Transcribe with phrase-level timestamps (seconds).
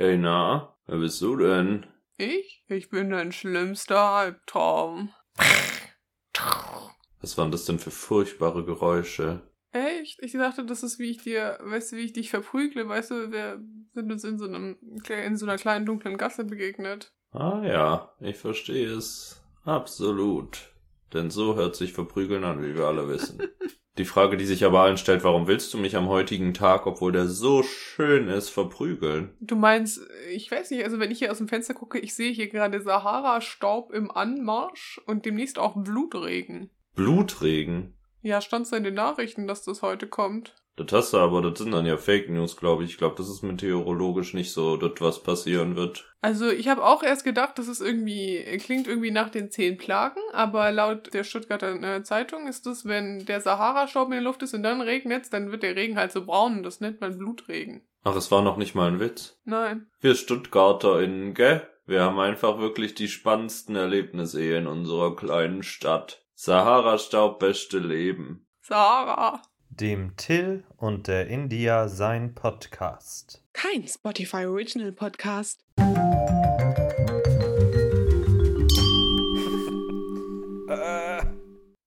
[0.00, 1.84] Hey na, wer bist du denn?
[2.16, 2.64] Ich?
[2.68, 5.12] Ich bin dein schlimmster Albtraum.
[7.20, 9.42] Was waren das denn für furchtbare Geräusche?
[9.72, 10.18] Echt?
[10.22, 13.30] Ich dachte, das ist wie ich dir, weißt du, wie ich dich verprügle, weißt du,
[13.30, 17.12] wir sind uns in so einem, in so einer kleinen dunklen Gasse begegnet.
[17.32, 19.44] Ah ja, ich verstehe es.
[19.64, 20.72] Absolut.
[21.12, 23.42] Denn so hört sich Verprügeln an, wie wir alle wissen.
[23.98, 27.12] Die Frage, die sich aber allen stellt, warum willst du mich am heutigen Tag, obwohl
[27.12, 29.34] der so schön ist, verprügeln?
[29.40, 30.00] Du meinst,
[30.32, 32.80] ich weiß nicht, also wenn ich hier aus dem Fenster gucke, ich sehe hier gerade
[32.80, 36.70] Sahara-Staub im Anmarsch und demnächst auch Blutregen.
[36.94, 37.94] Blutregen?
[38.22, 40.54] Ja, stand so in den Nachrichten, dass das heute kommt.
[40.86, 42.90] Das hast du aber, das sind dann ja Fake News, glaube ich.
[42.90, 46.10] Ich glaube, das ist meteorologisch nicht so, dass was passieren wird.
[46.22, 50.20] Also ich habe auch erst gedacht, das ist irgendwie, klingt irgendwie nach den zehn Plagen,
[50.32, 54.54] aber laut der Stuttgarter äh, Zeitung ist es, wenn der Sahara-Staub in der Luft ist
[54.54, 57.82] und dann regnet dann wird der Regen halt so braun und das nennt man Blutregen.
[58.02, 59.38] Ach, es war noch nicht mal ein Witz.
[59.44, 59.86] Nein.
[60.00, 61.68] Wir StuttgarterInnen, gell?
[61.84, 66.24] Wir haben einfach wirklich die spannendsten Erlebnisse hier in unserer kleinen Stadt.
[66.34, 68.46] Sahara-Staub, beste Leben.
[68.62, 73.42] Sahara dem Till und der India sein Podcast.
[73.52, 75.64] Kein Spotify Original Podcast.
[80.68, 81.22] äh.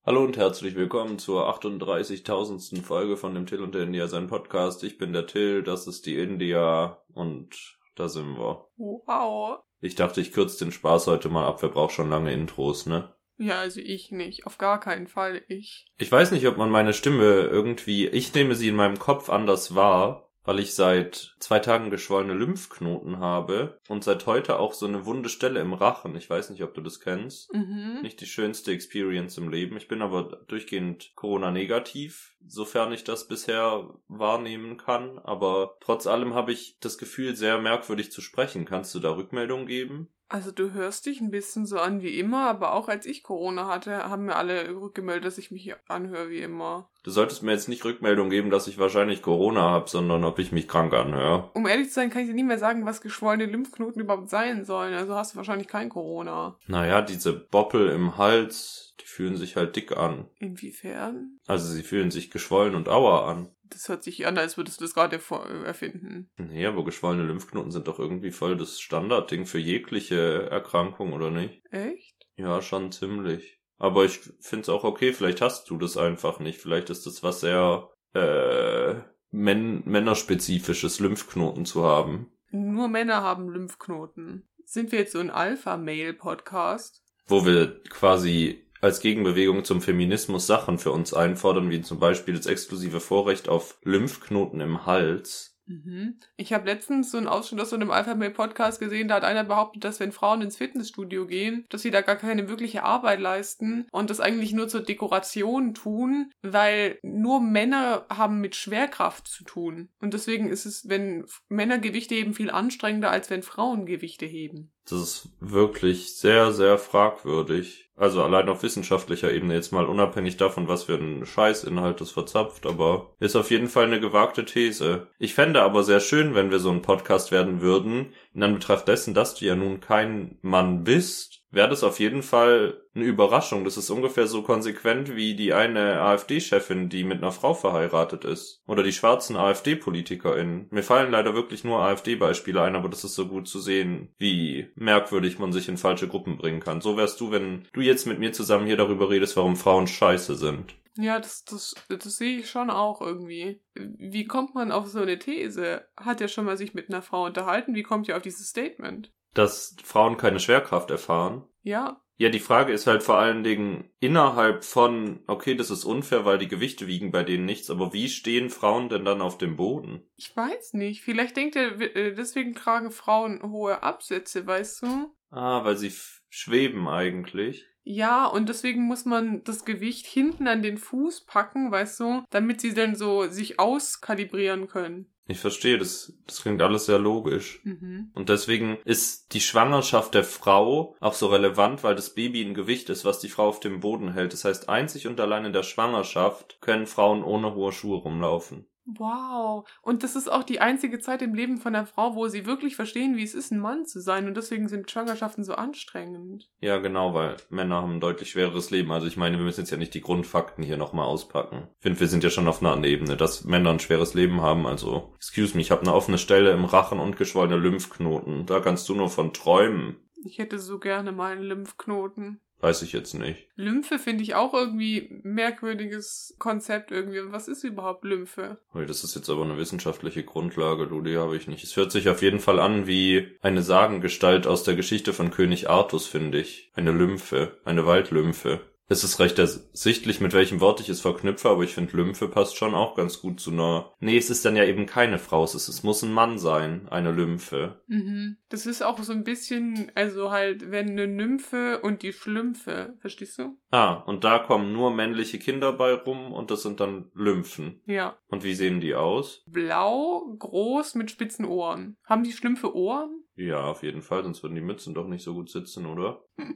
[0.05, 2.81] Hallo und herzlich willkommen zur 38.000.
[2.81, 4.83] Folge von dem Till und der India sein Podcast.
[4.83, 8.67] Ich bin der Till, das ist die India und da sind wir.
[8.77, 9.59] Wow.
[9.81, 11.61] Ich dachte, ich kürze den Spaß heute mal ab.
[11.61, 13.13] Wer braucht schon lange Intros, ne?
[13.37, 14.45] Ja, also ich nicht.
[14.45, 15.85] Auf gar keinen Fall ich.
[15.97, 19.75] Ich weiß nicht, ob man meine Stimme irgendwie, ich nehme sie in meinem Kopf anders
[19.75, 25.05] wahr, weil ich seit zwei Tagen geschwollene Lymphknoten habe und seit heute auch so eine
[25.05, 26.15] wunde Stelle im Rachen.
[26.15, 27.53] Ich weiß nicht, ob du das kennst.
[27.53, 27.99] Mhm.
[28.01, 29.77] Nicht die schönste Experience im Leben.
[29.77, 35.17] Ich bin aber durchgehend Corona-negativ, sofern ich das bisher wahrnehmen kann.
[35.19, 38.65] Aber trotz allem habe ich das Gefühl, sehr merkwürdig zu sprechen.
[38.65, 40.09] Kannst du da Rückmeldung geben?
[40.29, 43.67] Also du hörst dich ein bisschen so an wie immer, aber auch als ich Corona
[43.67, 46.89] hatte, haben mir alle rückgemeldet, dass ich mich anhöre wie immer.
[47.03, 50.51] Du solltest mir jetzt nicht Rückmeldung geben, dass ich wahrscheinlich Corona habe, sondern ob ich
[50.51, 51.51] mich krank anhöre.
[51.53, 54.65] Um ehrlich zu sein, kann ich dir nie mehr sagen, was geschwollene Lymphknoten überhaupt sein
[54.65, 54.93] sollen.
[54.93, 56.57] Also hast du wahrscheinlich kein Corona.
[56.67, 60.25] Naja, diese Boppel im Hals, die fühlen sich halt dick an.
[60.39, 61.37] Inwiefern?
[61.45, 63.49] Also sie fühlen sich geschwollen und auer an.
[63.73, 65.19] Das hört sich an, als würdest du das gerade
[65.65, 66.29] erfinden.
[66.37, 71.63] Nee, aber geschwollene Lymphknoten sind doch irgendwie voll das Standardding für jegliche Erkrankung, oder nicht?
[71.71, 72.15] Echt?
[72.35, 73.59] Ja, schon ziemlich.
[73.77, 76.61] Aber ich find's auch okay, vielleicht hast du das einfach nicht.
[76.61, 79.01] Vielleicht ist das was sehr, äh,
[79.31, 82.31] män männerspezifisches, Lymphknoten zu haben.
[82.51, 84.47] Nur Männer haben Lymphknoten.
[84.63, 87.03] Sind wir jetzt so ein Alpha-Mail-Podcast?
[87.25, 92.47] Wo wir quasi als Gegenbewegung zum Feminismus Sachen für uns einfordern, wie zum Beispiel das
[92.47, 95.53] exklusive Vorrecht auf Lymphknoten im Hals.
[95.65, 96.19] Mhm.
[96.35, 99.85] Ich habe letztens so einen Ausschnitt aus so einem Alpha-Mail-Podcast gesehen, da hat einer behauptet,
[99.85, 104.09] dass wenn Frauen ins Fitnessstudio gehen, dass sie da gar keine wirkliche Arbeit leisten und
[104.09, 109.87] das eigentlich nur zur Dekoration tun, weil nur Männer haben mit Schwerkraft zu tun.
[110.01, 114.73] Und deswegen ist es, wenn Männer Gewichte heben, viel anstrengender, als wenn Frauen Gewichte heben.
[114.85, 117.89] Das ist wirklich sehr, sehr fragwürdig.
[117.95, 122.65] Also allein auf wissenschaftlicher Ebene jetzt mal unabhängig davon, was für ein Scheißinhalt das verzapft,
[122.65, 125.07] aber ist auf jeden Fall eine gewagte These.
[125.19, 129.13] Ich fände aber sehr schön, wenn wir so ein Podcast werden würden, in Anbetracht dessen,
[129.13, 133.63] dass du ja nun kein Mann bist, wäre das auf jeden Fall eine Überraschung.
[133.63, 138.61] Das ist ungefähr so konsequent wie die eine AfD-Chefin, die mit einer Frau verheiratet ist.
[138.67, 140.67] Oder die schwarzen AfD-PolitikerInnen.
[140.71, 144.67] Mir fallen leider wirklich nur AfD-Beispiele ein, aber das ist so gut zu sehen, wie
[144.75, 146.81] merkwürdig man sich in falsche Gruppen bringen kann.
[146.81, 150.35] So wärst du, wenn du jetzt mit mir zusammen hier darüber redest, warum Frauen scheiße
[150.35, 150.75] sind.
[150.95, 153.61] Ja, das, das, das sehe ich schon auch irgendwie.
[153.73, 155.87] Wie kommt man auf so eine These?
[155.97, 157.73] Hat er schon mal sich mit einer Frau unterhalten?
[157.73, 159.11] Wie kommt ihr auf dieses Statement?
[159.33, 161.43] dass Frauen keine Schwerkraft erfahren.
[161.61, 161.99] Ja.
[162.17, 166.37] Ja, die Frage ist halt vor allen Dingen innerhalb von, okay, das ist unfair, weil
[166.37, 170.03] die Gewichte wiegen bei denen nichts, aber wie stehen Frauen denn dann auf dem Boden?
[170.15, 171.01] Ich weiß nicht.
[171.01, 175.15] Vielleicht denkt er, äh, deswegen tragen Frauen hohe Absätze, weißt du?
[175.31, 175.91] Ah, weil sie
[176.29, 177.65] schweben eigentlich.
[177.83, 182.61] Ja, und deswegen muss man das Gewicht hinten an den Fuß packen, weißt du, damit
[182.61, 185.07] sie dann so sich auskalibrieren können.
[185.25, 187.61] Ich verstehe, das, das klingt alles sehr logisch.
[187.63, 188.11] Mhm.
[188.13, 192.89] Und deswegen ist die Schwangerschaft der Frau auch so relevant, weil das Baby ein Gewicht
[192.89, 194.33] ist, was die Frau auf dem Boden hält.
[194.33, 198.65] Das heißt, einzig und allein in der Schwangerschaft können Frauen ohne hohe Schuhe rumlaufen.
[198.85, 199.67] Wow.
[199.81, 202.75] Und das ist auch die einzige Zeit im Leben von einer Frau, wo sie wirklich
[202.75, 204.27] verstehen, wie es ist, ein Mann zu sein.
[204.27, 206.49] Und deswegen sind Schwangerschaften so anstrengend.
[206.59, 208.91] Ja, genau, weil Männer haben ein deutlich schwereres Leben.
[208.91, 211.69] Also ich meine, wir müssen jetzt ja nicht die Grundfakten hier nochmal auspacken.
[211.77, 214.41] Ich finde, wir sind ja schon auf einer anderen Ebene, dass Männer ein schweres Leben
[214.41, 214.67] haben.
[214.67, 218.45] Also, excuse me, ich habe eine offene Stelle im Rachen und geschwollene Lymphknoten.
[218.45, 219.97] Da kannst du nur von träumen.
[220.25, 222.39] Ich hätte so gerne mal einen Lymphknoten.
[222.63, 223.49] Weiß ich jetzt nicht.
[223.57, 227.19] Lymphe finde ich auch irgendwie merkwürdiges Konzept irgendwie.
[227.25, 228.57] Was ist überhaupt Lymphe?
[228.73, 231.65] Das ist jetzt aber eine wissenschaftliche Grundlage, du, die habe ich nicht.
[231.65, 235.69] Es hört sich auf jeden Fall an wie eine Sagengestalt aus der Geschichte von König
[235.69, 236.71] Artus, finde ich.
[236.73, 238.61] Eine Lymphe, eine Waldlymphe.
[238.89, 242.57] Es ist recht ersichtlich, mit welchem Wort ich es verknüpfe, aber ich finde, Lymphe passt
[242.57, 243.93] schon auch ganz gut zu einer.
[243.99, 246.87] Nee, es ist dann ja eben keine Frau, es, ist, es muss ein Mann sein,
[246.89, 247.81] eine Lymphe.
[247.87, 248.37] Mhm.
[248.49, 253.39] Das ist auch so ein bisschen, also halt, wenn eine Nymphe und die Schlümpfe, verstehst
[253.39, 253.57] du?
[253.71, 257.81] Ah, und da kommen nur männliche Kinder bei rum und das sind dann Lymphen.
[257.85, 258.17] Ja.
[258.27, 259.43] Und wie sehen die aus?
[259.47, 261.97] Blau, groß, mit spitzen Ohren.
[262.03, 263.22] Haben die Schlümpfe Ohren?
[263.35, 266.23] Ja, auf jeden Fall, sonst würden die Mützen doch nicht so gut sitzen, oder?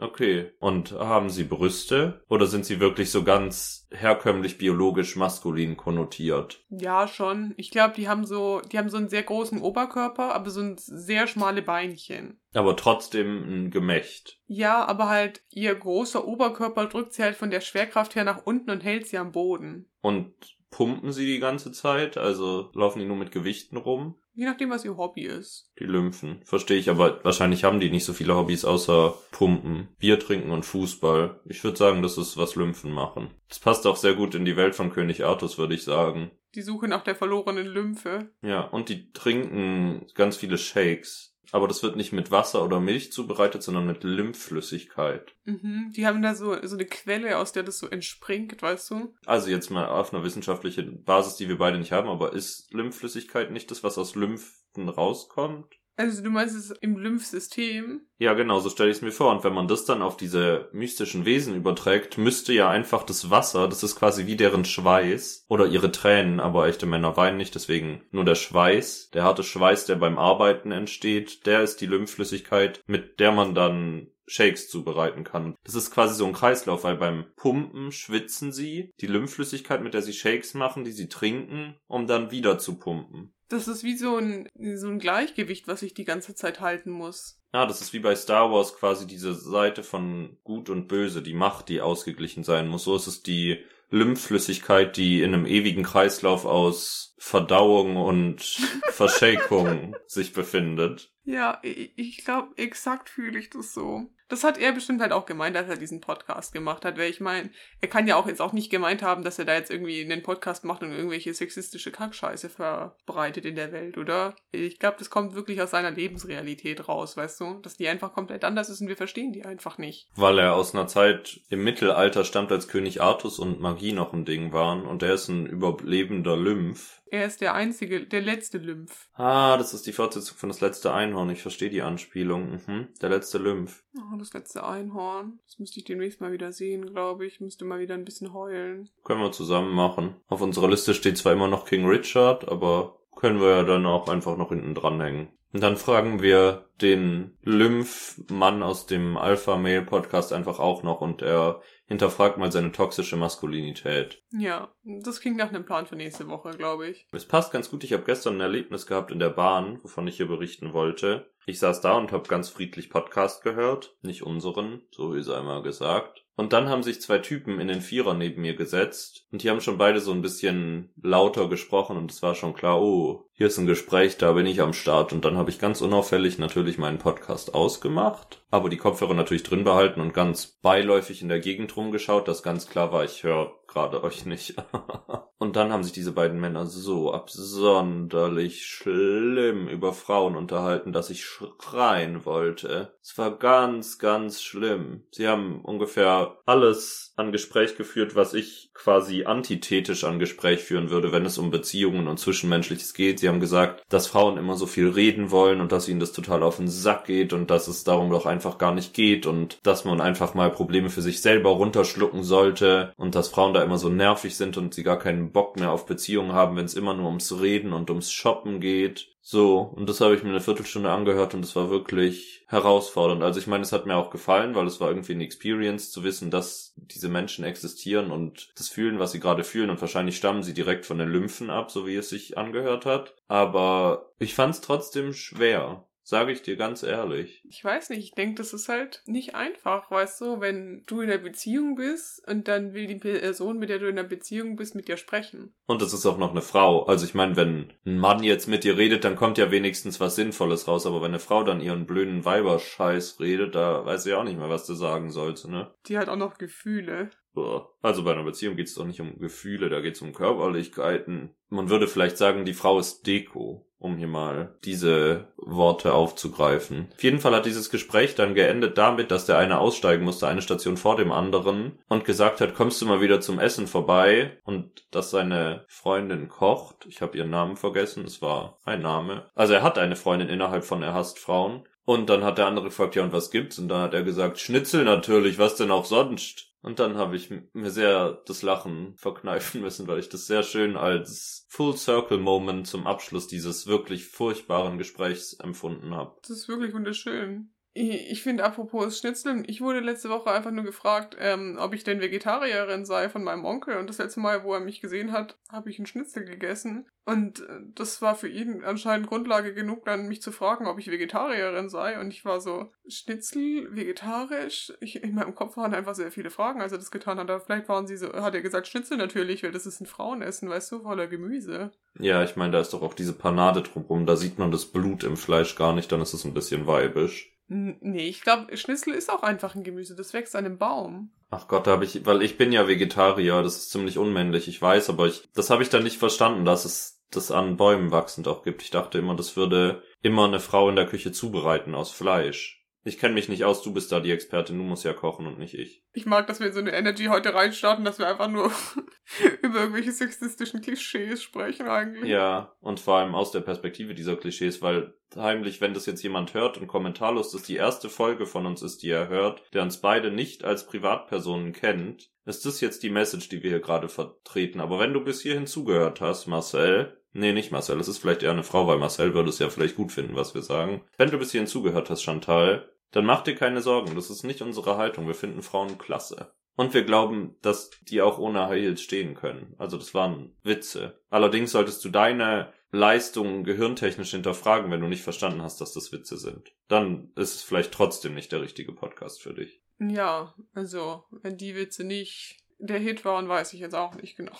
[0.00, 0.50] Okay.
[0.60, 2.22] Und haben sie Brüste?
[2.28, 6.64] Oder sind sie wirklich so ganz herkömmlich biologisch maskulin konnotiert?
[6.70, 7.52] Ja, schon.
[7.56, 10.76] Ich glaube, die haben so, die haben so einen sehr großen Oberkörper, aber so ein
[10.78, 12.40] sehr schmale Beinchen.
[12.54, 14.40] Aber trotzdem ein Gemächt.
[14.46, 18.70] Ja, aber halt ihr großer Oberkörper drückt sie halt von der Schwerkraft her nach unten
[18.70, 19.90] und hält sie am Boden.
[20.00, 20.32] Und
[20.70, 22.16] pumpen sie die ganze Zeit?
[22.16, 24.14] Also laufen die nur mit Gewichten rum?
[24.32, 25.70] Je nachdem, was ihr Hobby ist.
[25.78, 26.40] Die Lymphen.
[26.44, 30.64] Verstehe ich, aber wahrscheinlich haben die nicht so viele Hobbys außer Pumpen, Bier trinken und
[30.64, 31.40] Fußball.
[31.46, 33.30] Ich würde sagen, das ist, was Lymphen machen.
[33.48, 36.30] Das passt auch sehr gut in die Welt von König Artus, würde ich sagen.
[36.54, 38.30] Die Suche nach der verlorenen Lymphe.
[38.42, 41.29] Ja, und die trinken ganz viele Shakes.
[41.52, 45.34] Aber das wird nicht mit Wasser oder Milch zubereitet, sondern mit Lymphflüssigkeit.
[45.44, 45.92] Mhm.
[45.96, 49.14] Die haben da so, so eine Quelle, aus der das so entspringt, weißt du?
[49.26, 53.50] Also jetzt mal auf einer wissenschaftlichen Basis, die wir beide nicht haben, aber ist Lymphflüssigkeit
[53.50, 55.79] nicht das, was aus Lymphen rauskommt?
[56.00, 58.00] Also du meinst es im Lymphsystem?
[58.16, 59.30] Ja, genau, so stelle ich es mir vor.
[59.32, 63.68] Und wenn man das dann auf diese mystischen Wesen überträgt, müsste ja einfach das Wasser,
[63.68, 68.00] das ist quasi wie deren Schweiß oder ihre Tränen, aber echte Männer weinen nicht, deswegen
[68.12, 73.20] nur der Schweiß, der harte Schweiß, der beim Arbeiten entsteht, der ist die Lymphflüssigkeit, mit
[73.20, 75.54] der man dann Shakes zubereiten kann.
[75.64, 80.00] Das ist quasi so ein Kreislauf, weil beim Pumpen schwitzen sie die Lymphflüssigkeit, mit der
[80.00, 83.34] sie Shakes machen, die sie trinken, um dann wieder zu pumpen.
[83.50, 87.40] Das ist wie so ein, so ein Gleichgewicht, was ich die ganze Zeit halten muss.
[87.52, 91.34] Ja, das ist wie bei Star Wars quasi diese Seite von Gut und Böse, die
[91.34, 92.84] Macht, die ausgeglichen sein muss.
[92.84, 98.40] So ist es die Lymphflüssigkeit, die in einem ewigen Kreislauf aus Verdauung und
[98.90, 101.12] Verschakung sich befindet.
[101.24, 104.08] Ja, ich, ich glaube, exakt fühle ich das so.
[104.30, 107.20] Das hat er bestimmt halt auch gemeint, als er diesen Podcast gemacht hat, weil ich
[107.20, 107.50] meine,
[107.80, 110.22] er kann ja auch jetzt auch nicht gemeint haben, dass er da jetzt irgendwie einen
[110.22, 114.36] Podcast macht und irgendwelche sexistische Kackscheiße verbreitet in der Welt, oder?
[114.52, 117.54] Ich glaube, das kommt wirklich aus seiner Lebensrealität raus, weißt du?
[117.62, 120.06] Dass die einfach komplett anders ist und wir verstehen die einfach nicht.
[120.14, 124.24] Weil er aus einer Zeit im Mittelalter stammt, als König Artus und Magie noch ein
[124.24, 126.99] Ding waren und er ist ein überlebender Lymph.
[127.10, 129.08] Er ist der einzige, der letzte Lymph.
[129.14, 131.28] Ah, das ist die Fortsetzung von das letzte Einhorn.
[131.30, 132.60] Ich verstehe die Anspielung.
[132.66, 132.88] Mhm.
[133.02, 133.82] Der letzte Lymph.
[133.96, 135.40] Oh, das letzte Einhorn.
[135.44, 137.40] Das müsste ich demnächst mal wieder sehen, glaube ich.
[137.40, 138.90] Müsste mal wieder ein bisschen heulen.
[139.02, 140.14] Können wir zusammen machen.
[140.28, 144.08] Auf unserer Liste steht zwar immer noch King Richard, aber können wir ja dann auch
[144.08, 145.28] einfach noch hinten dranhängen.
[145.52, 152.38] Und dann fragen wir den Lymph-Mann aus dem Alpha-Mail-Podcast einfach auch noch und er hinterfragt
[152.38, 154.22] mal seine toxische Maskulinität.
[154.30, 157.08] Ja, das klingt nach einem Plan für nächste Woche, glaube ich.
[157.12, 157.82] Es passt ganz gut.
[157.82, 161.30] Ich habe gestern ein Erlebnis gehabt in der Bahn, wovon ich hier berichten wollte.
[161.46, 163.96] Ich saß da und habe ganz friedlich Podcast gehört.
[164.02, 166.24] Nicht unseren, so wie es einmal gesagt.
[166.36, 169.60] Und dann haben sich zwei Typen in den Vierer neben mir gesetzt und die haben
[169.60, 173.56] schon beide so ein bisschen lauter gesprochen und es war schon klar, oh, hier ist
[173.56, 175.14] ein Gespräch, da bin ich am Start.
[175.14, 179.64] Und dann habe ich ganz unauffällig natürlich meinen Podcast ausgemacht, aber die Kopfhörer natürlich drin
[179.64, 184.04] behalten und ganz beiläufig in der Gegend rumgeschaut, dass ganz klar war, ich höre gerade
[184.04, 184.56] euch nicht.
[185.38, 191.24] und dann haben sich diese beiden Männer so absonderlich schlimm über Frauen unterhalten, dass ich
[191.24, 192.94] schreien wollte.
[193.02, 195.04] Es war ganz, ganz schlimm.
[195.12, 201.12] Sie haben ungefähr alles an Gespräch geführt, was ich quasi antithetisch an Gespräch führen würde,
[201.12, 203.20] wenn es um Beziehungen und Zwischenmenschliches geht.
[203.20, 206.42] Sie haben gesagt, dass Frauen immer so viel reden wollen und dass ihnen das total
[206.42, 209.84] auf den Sack geht und dass es darum doch einfach gar nicht geht und dass
[209.84, 213.88] man einfach mal Probleme für sich selber runterschlucken sollte und dass Frauen da immer so
[213.88, 217.06] nervig sind und sie gar keinen Bock mehr auf Beziehungen haben, wenn es immer nur
[217.06, 219.08] ums Reden und ums Shoppen geht.
[219.32, 223.22] So, und das habe ich mir eine Viertelstunde angehört und es war wirklich herausfordernd.
[223.22, 226.02] Also ich meine, es hat mir auch gefallen, weil es war irgendwie eine Experience zu
[226.02, 230.42] wissen, dass diese Menschen existieren und das fühlen, was sie gerade fühlen und wahrscheinlich stammen
[230.42, 233.14] sie direkt von den Lymphen ab, so wie es sich angehört hat.
[233.28, 235.84] Aber ich fand es trotzdem schwer.
[236.10, 237.40] Sage ich dir ganz ehrlich.
[237.48, 241.08] Ich weiß nicht, ich denke, das ist halt nicht einfach, weißt du, wenn du in
[241.08, 244.74] einer Beziehung bist und dann will die Person, mit der du in einer Beziehung bist,
[244.74, 245.54] mit dir sprechen.
[245.66, 246.82] Und das ist auch noch eine Frau.
[246.82, 250.16] Also ich meine, wenn ein Mann jetzt mit dir redet, dann kommt ja wenigstens was
[250.16, 250.84] Sinnvolles raus.
[250.84, 254.48] Aber wenn eine Frau dann ihren blöden Weiberscheiß redet, da weiß sie auch nicht mehr,
[254.48, 255.72] was du sagen sollst, ne?
[255.86, 257.10] Die hat auch noch Gefühle.
[257.82, 261.36] Also bei einer Beziehung geht es doch nicht um Gefühle, da geht es um Körperlichkeiten.
[261.50, 266.88] Man würde vielleicht sagen, die Frau ist Deko um hier mal diese Worte aufzugreifen.
[266.94, 270.42] Auf jeden Fall hat dieses Gespräch dann geendet damit, dass der eine aussteigen musste, eine
[270.42, 274.38] Station vor dem anderen, und gesagt hat, kommst du mal wieder zum Essen vorbei?
[274.44, 276.86] Und dass seine Freundin kocht.
[276.88, 279.30] Ich habe ihren Namen vergessen, es war ein Name.
[279.34, 281.64] Also er hat eine Freundin innerhalb von Er hasst Frauen.
[281.86, 283.58] Und dann hat der andere gefragt, ja, und was gibt's?
[283.58, 286.49] Und dann hat er gesagt, Schnitzel natürlich, was denn auch sonst?
[286.62, 290.76] Und dann habe ich mir sehr das Lachen verkneifen müssen, weil ich das sehr schön
[290.76, 296.16] als Full Circle Moment zum Abschluss dieses wirklich furchtbaren Gesprächs empfunden habe.
[296.20, 297.52] Das ist wirklich wunderschön.
[297.72, 302.00] Ich finde, apropos Schnitzel, ich wurde letzte Woche einfach nur gefragt, ähm, ob ich denn
[302.00, 303.76] Vegetarierin sei von meinem Onkel.
[303.76, 306.88] Und das letzte Mal, wo er mich gesehen hat, habe ich einen Schnitzel gegessen.
[307.04, 310.90] Und äh, das war für ihn anscheinend Grundlage genug, dann mich zu fragen, ob ich
[310.90, 312.00] Vegetarierin sei.
[312.00, 314.72] Und ich war so, Schnitzel, vegetarisch?
[314.80, 317.30] Ich, in meinem Kopf waren einfach sehr viele Fragen, als er das getan hat.
[317.30, 320.48] Aber vielleicht waren sie so, hat er gesagt, Schnitzel natürlich, weil das ist ein Frauenessen,
[320.48, 321.70] weißt du, voller Gemüse.
[322.00, 325.04] Ja, ich meine, da ist doch auch diese Panade drumrum, da sieht man das Blut
[325.04, 327.29] im Fleisch gar nicht, dann ist es ein bisschen weibisch.
[327.52, 329.96] Nee, ich glaube, Schnitzel ist auch einfach ein Gemüse.
[329.96, 331.10] Das wächst an einem Baum.
[331.30, 334.62] Ach Gott, da habe ich, weil ich bin ja Vegetarier, das ist ziemlich unmännlich, ich
[334.62, 338.28] weiß, aber ich, das habe ich dann nicht verstanden, dass es das an Bäumen wachsend
[338.28, 338.62] auch gibt.
[338.62, 342.59] Ich dachte immer, das würde immer eine Frau in der Küche zubereiten aus Fleisch.
[342.82, 345.38] Ich kenne mich nicht aus, du bist da die Expertin, du musst ja kochen und
[345.38, 345.84] nicht ich.
[345.92, 348.50] Ich mag, dass wir in so eine Energy heute reinstarten, dass wir einfach nur
[349.42, 352.08] über irgendwelche sexistischen Klischees sprechen eigentlich.
[352.08, 356.32] Ja, und vor allem aus der Perspektive dieser Klischees, weil heimlich, wenn das jetzt jemand
[356.32, 359.80] hört und kommentarlos das die erste Folge von uns ist, die er hört, der uns
[359.80, 364.60] beide nicht als Privatpersonen kennt, ist das jetzt die Message, die wir hier gerade vertreten.
[364.60, 367.80] Aber wenn du bis hierhin zugehört hast, Marcel, Nee, nicht Marcel.
[367.80, 370.34] Es ist vielleicht eher eine Frau, weil Marcel würde es ja vielleicht gut finden, was
[370.34, 370.82] wir sagen.
[370.96, 373.94] Wenn du bis hierhin zugehört hast, Chantal, dann mach dir keine Sorgen.
[373.94, 375.06] Das ist nicht unsere Haltung.
[375.06, 376.32] Wir finden Frauen klasse.
[376.56, 379.54] Und wir glauben, dass die auch ohne High Heels stehen können.
[379.58, 381.00] Also das waren Witze.
[381.08, 386.16] Allerdings solltest du deine Leistungen gehirntechnisch hinterfragen, wenn du nicht verstanden hast, dass das Witze
[386.16, 386.52] sind.
[386.68, 389.60] Dann ist es vielleicht trotzdem nicht der richtige Podcast für dich.
[389.78, 394.36] Ja, also, wenn die Witze nicht der Hit waren, weiß ich jetzt auch nicht genau.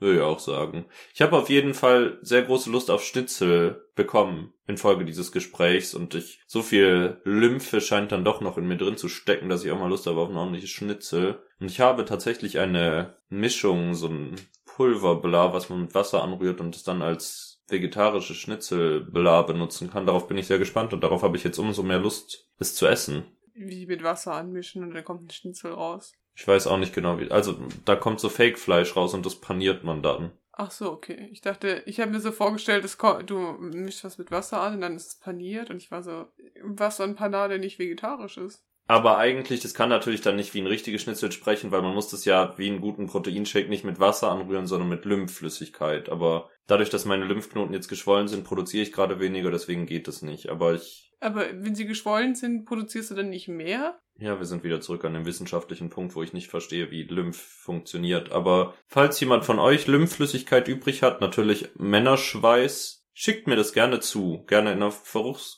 [0.00, 0.86] Würde ich auch sagen.
[1.14, 6.14] Ich habe auf jeden Fall sehr große Lust auf Schnitzel bekommen infolge dieses Gesprächs und
[6.14, 9.70] ich so viel Lymphe scheint dann doch noch in mir drin zu stecken, dass ich
[9.70, 11.42] auch mal Lust habe auf ein ordentliches Schnitzel.
[11.60, 16.74] Und ich habe tatsächlich eine Mischung, so ein Pulverbla, was man mit Wasser anrührt und
[16.74, 20.06] es dann als vegetarische Schnitzelbla benutzen kann.
[20.06, 22.86] Darauf bin ich sehr gespannt und darauf habe ich jetzt umso mehr Lust, es zu
[22.86, 23.24] essen.
[23.54, 26.12] Wie mit Wasser anmischen und dann kommt ein Schnitzel raus.
[26.34, 27.30] Ich weiß auch nicht genau wie.
[27.30, 30.32] Also da kommt so Fake-Fleisch raus und das paniert man dann.
[30.52, 31.28] Ach so, okay.
[31.32, 34.80] Ich dachte, ich habe mir so vorgestellt, dass du mischst was mit Wasser an und
[34.82, 36.26] dann ist es paniert und ich war so,
[36.62, 38.62] Wasser und Panade nicht vegetarisch ist.
[38.90, 42.08] Aber eigentlich, das kann natürlich dann nicht wie ein richtiges Schnitzel sprechen, weil man muss
[42.08, 46.08] das ja wie einen guten Proteinshake nicht mit Wasser anrühren, sondern mit Lymphflüssigkeit.
[46.08, 50.22] Aber dadurch, dass meine Lymphknoten jetzt geschwollen sind, produziere ich gerade weniger, deswegen geht es
[50.22, 50.48] nicht.
[50.48, 51.09] Aber ich.
[51.20, 54.00] Aber wenn sie geschwollen sind, produzierst du dann nicht mehr?
[54.18, 57.38] Ja, wir sind wieder zurück an dem wissenschaftlichen Punkt, wo ich nicht verstehe, wie Lymph
[57.38, 58.32] funktioniert.
[58.32, 64.44] Aber falls jemand von euch Lymphflüssigkeit übrig hat, natürlich Männerschweiß, schickt mir das gerne zu.
[64.46, 64.94] Gerne in einer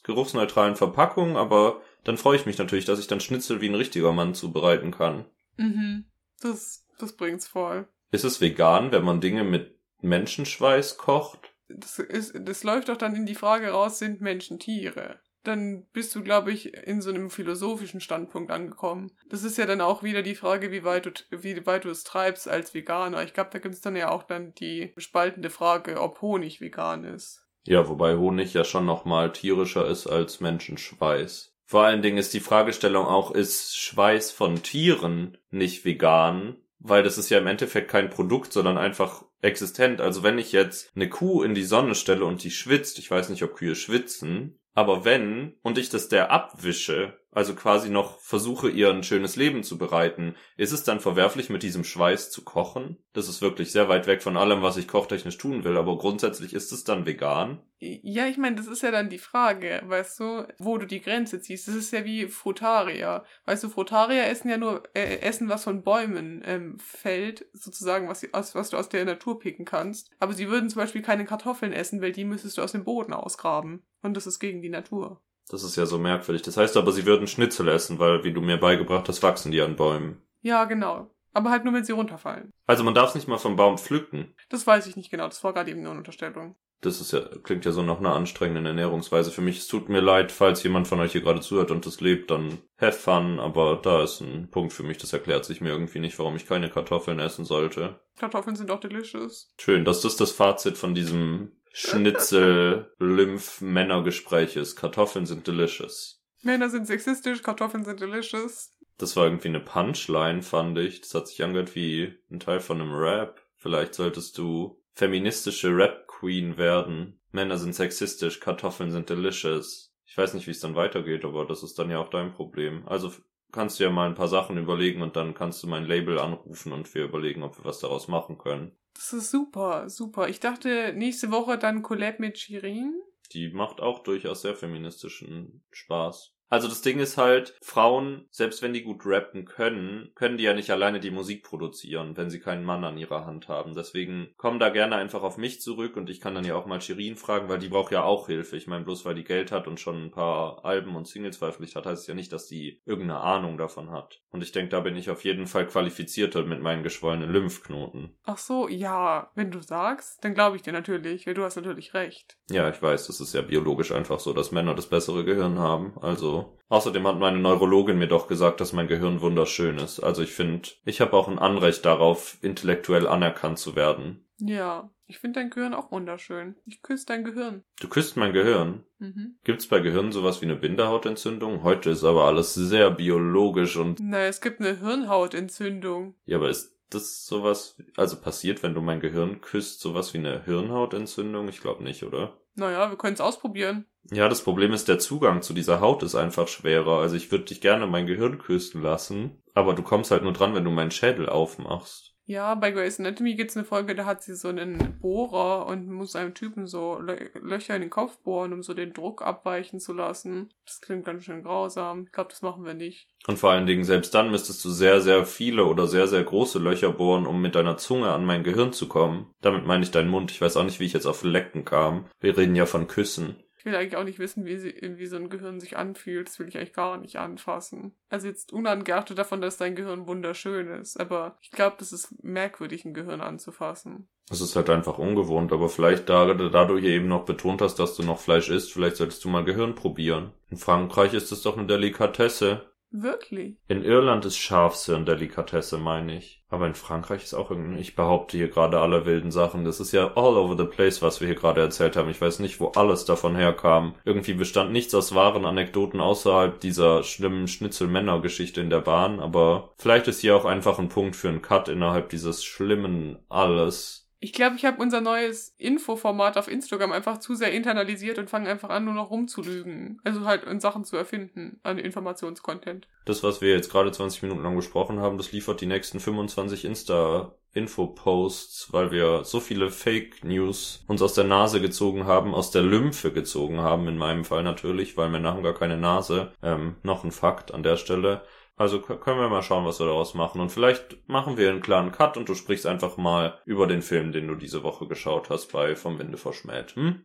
[0.04, 4.12] geruchsneutralen Verpackung, aber dann freue ich mich natürlich, dass ich dann Schnitzel wie ein richtiger
[4.12, 5.26] Mann zubereiten kann.
[5.57, 6.07] Mhm.
[6.40, 7.88] Das, das bringt's voll.
[8.11, 11.54] Ist es vegan, wenn man Dinge mit Menschenschweiß kocht?
[11.69, 15.21] Das, ist, das läuft doch dann in die Frage raus, sind Menschen Tiere?
[15.44, 19.11] Dann bist du, glaube ich, in so einem philosophischen Standpunkt angekommen.
[19.28, 22.04] Das ist ja dann auch wieder die Frage, wie weit du, wie weit du es
[22.04, 23.22] treibst als Veganer.
[23.22, 27.04] Ich glaube, da gibt es dann ja auch dann die spaltende Frage, ob Honig vegan
[27.04, 27.46] ist.
[27.64, 31.54] Ja, wobei Honig ja schon nochmal tierischer ist als Menschenschweiß.
[31.64, 36.56] Vor allen Dingen ist die Fragestellung auch, ist Schweiß von Tieren nicht vegan?
[36.78, 40.00] Weil das ist ja im Endeffekt kein Produkt, sondern einfach existent.
[40.00, 43.28] Also wenn ich jetzt eine Kuh in die Sonne stelle und die schwitzt, ich weiß
[43.28, 48.69] nicht, ob Kühe schwitzen, Aber wenn, und ich das der abwische, also quasi noch versuche,
[48.69, 52.99] ihr ein schönes Leben zu bereiten, ist es dann verwerflich, mit diesem Schweiß zu kochen?
[53.15, 56.53] Das ist wirklich sehr weit weg von allem, was ich kochtechnisch tun will, aber grundsätzlich
[56.53, 57.62] ist es dann vegan?
[57.79, 61.41] Ja, ich meine, das ist ja dann die Frage, weißt du, wo du die Grenze
[61.41, 61.67] ziehst.
[61.67, 63.25] Das ist ja wie Frutarier.
[63.47, 68.25] Weißt du, Frutarier essen ja nur äh, Essen, was von Bäumen ähm, fällt, sozusagen, was,
[68.33, 70.11] aus, was du aus der Natur picken kannst.
[70.21, 73.12] Aber sie würden zum Beispiel keine Kartoffeln essen, weil die müsstest du aus dem Boden
[73.12, 73.83] ausgraben.
[74.03, 75.21] Und das ist gegen die Natur.
[75.52, 76.42] Das ist ja so merkwürdig.
[76.42, 79.61] Das heißt aber, sie würden Schnitzel essen, weil, wie du mir beigebracht hast, wachsen die
[79.61, 80.23] an Bäumen.
[80.40, 81.11] Ja, genau.
[81.35, 82.50] Aber halt nur, wenn sie runterfallen.
[82.66, 84.35] Also man darf es nicht mal vom Baum pflücken.
[84.49, 85.26] Das weiß ich nicht genau.
[85.26, 86.56] Das war gerade eben nur eine Unterstellung.
[86.80, 89.59] Das ist ja, klingt ja so nach einer anstrengenden Ernährungsweise für mich.
[89.59, 92.59] Es tut mir leid, falls jemand von euch hier gerade zuhört und das lebt, dann
[92.80, 96.18] have fun, aber da ist ein Punkt für mich, das erklärt sich mir irgendwie nicht,
[96.18, 98.00] warum ich keine Kartoffeln essen sollte.
[98.18, 99.52] Kartoffeln sind auch delicious.
[99.61, 104.76] Schön, dass das das Fazit von diesem Schnitzel-Lymph-Männer-Gespräch ist.
[104.76, 106.23] Kartoffeln sind delicious.
[106.43, 108.71] Männer sind sexistisch, Kartoffeln sind delicious.
[108.99, 111.00] Das war irgendwie eine Punchline, fand ich.
[111.00, 113.41] Das hat sich angehört wie ein Teil von einem Rap.
[113.57, 117.21] Vielleicht solltest du feministische Rap-Queen werden.
[117.31, 119.95] Männer sind sexistisch, Kartoffeln sind delicious.
[120.05, 122.87] Ich weiß nicht, wie es dann weitergeht, aber das ist dann ja auch dein Problem.
[122.87, 123.12] Also
[123.50, 126.73] kannst du ja mal ein paar Sachen überlegen und dann kannst du mein Label anrufen
[126.73, 128.76] und wir überlegen, ob wir was daraus machen können.
[128.94, 130.28] Das ist super, super.
[130.28, 132.94] Ich dachte, nächste Woche dann Collab mit Shirin.
[133.32, 136.34] Die macht auch durchaus sehr feministischen Spaß.
[136.52, 140.52] Also das Ding ist halt, Frauen, selbst wenn die gut rappen können, können die ja
[140.52, 143.73] nicht alleine die Musik produzieren, wenn sie keinen Mann an ihrer Hand haben.
[143.75, 146.82] Deswegen komm da gerne einfach auf mich zurück und ich kann dann ja auch mal
[146.82, 148.59] Shirin fragen, weil die braucht ja auch Hilfe.
[148.59, 151.75] Ich meine, bloß weil die Geld hat und schon ein paar Alben und Singles veröffentlicht
[151.75, 154.21] hat, heißt es ja nicht, dass die irgendeine Ahnung davon hat.
[154.28, 158.14] Und ich denke, da bin ich auf jeden Fall qualifizierter mit meinen geschwollenen Lymphknoten.
[158.25, 161.94] Ach so, ja, wenn du sagst, dann glaube ich dir natürlich, weil du hast natürlich
[161.94, 162.37] recht.
[162.50, 165.97] Ja, ich weiß, das ist ja biologisch einfach so, dass Männer das bessere Gehirn haben.
[165.99, 170.00] Also Außerdem hat meine Neurologin mir doch gesagt, dass mein Gehirn wunderschön ist.
[170.00, 174.25] Also ich finde, ich habe auch ein Anrecht darauf, intellektuell anerkannt zu werden.
[174.38, 176.56] Ja, ich finde dein Gehirn auch wunderschön.
[176.64, 177.62] Ich küsse dein Gehirn.
[177.80, 178.84] Du küsst mein Gehirn?
[178.99, 179.37] Mhm.
[179.44, 181.62] Gibt's bei Gehirn sowas wie eine Bindehautentzündung?
[181.62, 184.00] Heute ist aber alles sehr biologisch und.
[184.00, 186.14] Naja, es gibt eine Hirnhautentzündung.
[186.25, 190.44] Ja, aber ist das sowas, also passiert, wenn du mein Gehirn küsst, sowas wie eine
[190.44, 191.49] Hirnhautentzündung?
[191.49, 192.37] Ich glaube nicht, oder?
[192.54, 193.87] Naja, wir können es ausprobieren.
[194.11, 196.99] Ja, das Problem ist, der Zugang zu dieser Haut ist einfach schwerer.
[196.99, 200.54] Also ich würde dich gerne mein Gehirn küssen lassen, aber du kommst halt nur dran,
[200.54, 202.12] wenn du meinen Schädel aufmachst.
[202.25, 206.14] Ja, bei Grey's Anatomy gibt's eine Folge, da hat sie so einen Bohrer und muss
[206.14, 209.93] einem Typen so Lö Löcher in den Kopf bohren, um so den Druck abweichen zu
[209.93, 210.50] lassen.
[210.64, 212.05] Das klingt ganz schön grausam.
[212.05, 213.09] Ich glaube, das machen wir nicht.
[213.26, 216.61] Und vor allen Dingen, selbst dann müsstest du sehr, sehr viele oder sehr, sehr große
[216.61, 219.35] Löcher bohren, um mit deiner Zunge an mein Gehirn zu kommen.
[219.40, 220.31] Damit meine ich deinen Mund.
[220.31, 222.07] Ich weiß auch nicht, wie ich jetzt auf Lecken kam.
[222.20, 223.37] Wir reden ja von Küssen.
[223.62, 226.27] Ich will eigentlich auch nicht wissen, wie, sie, wie so ein Gehirn sich anfühlt.
[226.27, 227.92] Das will ich eigentlich gar nicht anfassen.
[228.09, 230.98] Also jetzt unangeachtet davon, dass dein Gehirn wunderschön ist.
[230.98, 234.09] Aber ich glaube, das ist merkwürdig, ein Gehirn anzufassen.
[234.33, 237.77] Es ist halt einfach ungewohnt, aber vielleicht da, da du hier eben noch betont hast,
[237.77, 240.33] dass du noch Fleisch isst, vielleicht solltest du mal Gehirn probieren.
[240.51, 242.71] In Frankreich ist es doch eine Delikatesse.
[242.92, 243.57] Wirklich?
[243.68, 246.44] In Irland ist Schafshirn Delikatesse, meine ich.
[246.50, 249.64] Aber in Frankreich ist auch irgendwie, ich behaupte hier gerade alle wilden Sachen.
[249.64, 252.11] Das ist ja all over the place, was wir hier gerade erzählt haben.
[252.11, 253.94] Ich weiß nicht, wo alles davon herkam.
[254.05, 259.20] Irgendwie bestand nichts aus wahren Anekdoten außerhalb dieser schlimmen Schnitzel-Männer-Geschichte in der Bahn.
[259.20, 264.02] Aber vielleicht ist hier auch einfach ein Punkt für einen Cut innerhalb dieses schlimmen Alles.
[264.22, 268.48] Ich glaube, ich habe unser neues Infoformat auf Instagram einfach zu sehr internalisiert und fange
[268.48, 270.00] einfach an, nur noch rumzulügen.
[270.04, 272.87] Also halt in Sachen zu erfinden an Informationscontent.
[273.04, 276.64] Das, was wir jetzt gerade 20 Minuten lang gesprochen haben, das liefert die nächsten 25
[276.64, 282.52] Insta Infoposts, weil wir so viele Fake News uns aus der Nase gezogen haben, aus
[282.52, 286.32] der Lymphe gezogen haben, in meinem Fall natürlich, weil Männer haben gar keine Nase.
[286.44, 288.22] Ähm, noch ein Fakt an der Stelle.
[288.57, 290.41] Also können wir mal schauen, was wir daraus machen.
[290.41, 294.12] Und vielleicht machen wir einen klaren Cut und du sprichst einfach mal über den Film,
[294.12, 296.77] den du diese Woche geschaut hast bei Vom Winde verschmäht.
[296.77, 297.05] Hm?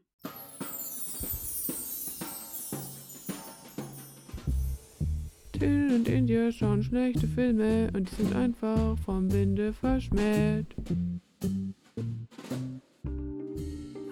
[5.54, 10.68] Till und India schauen schlechte Filme und die sind einfach vom Winde verschmäht.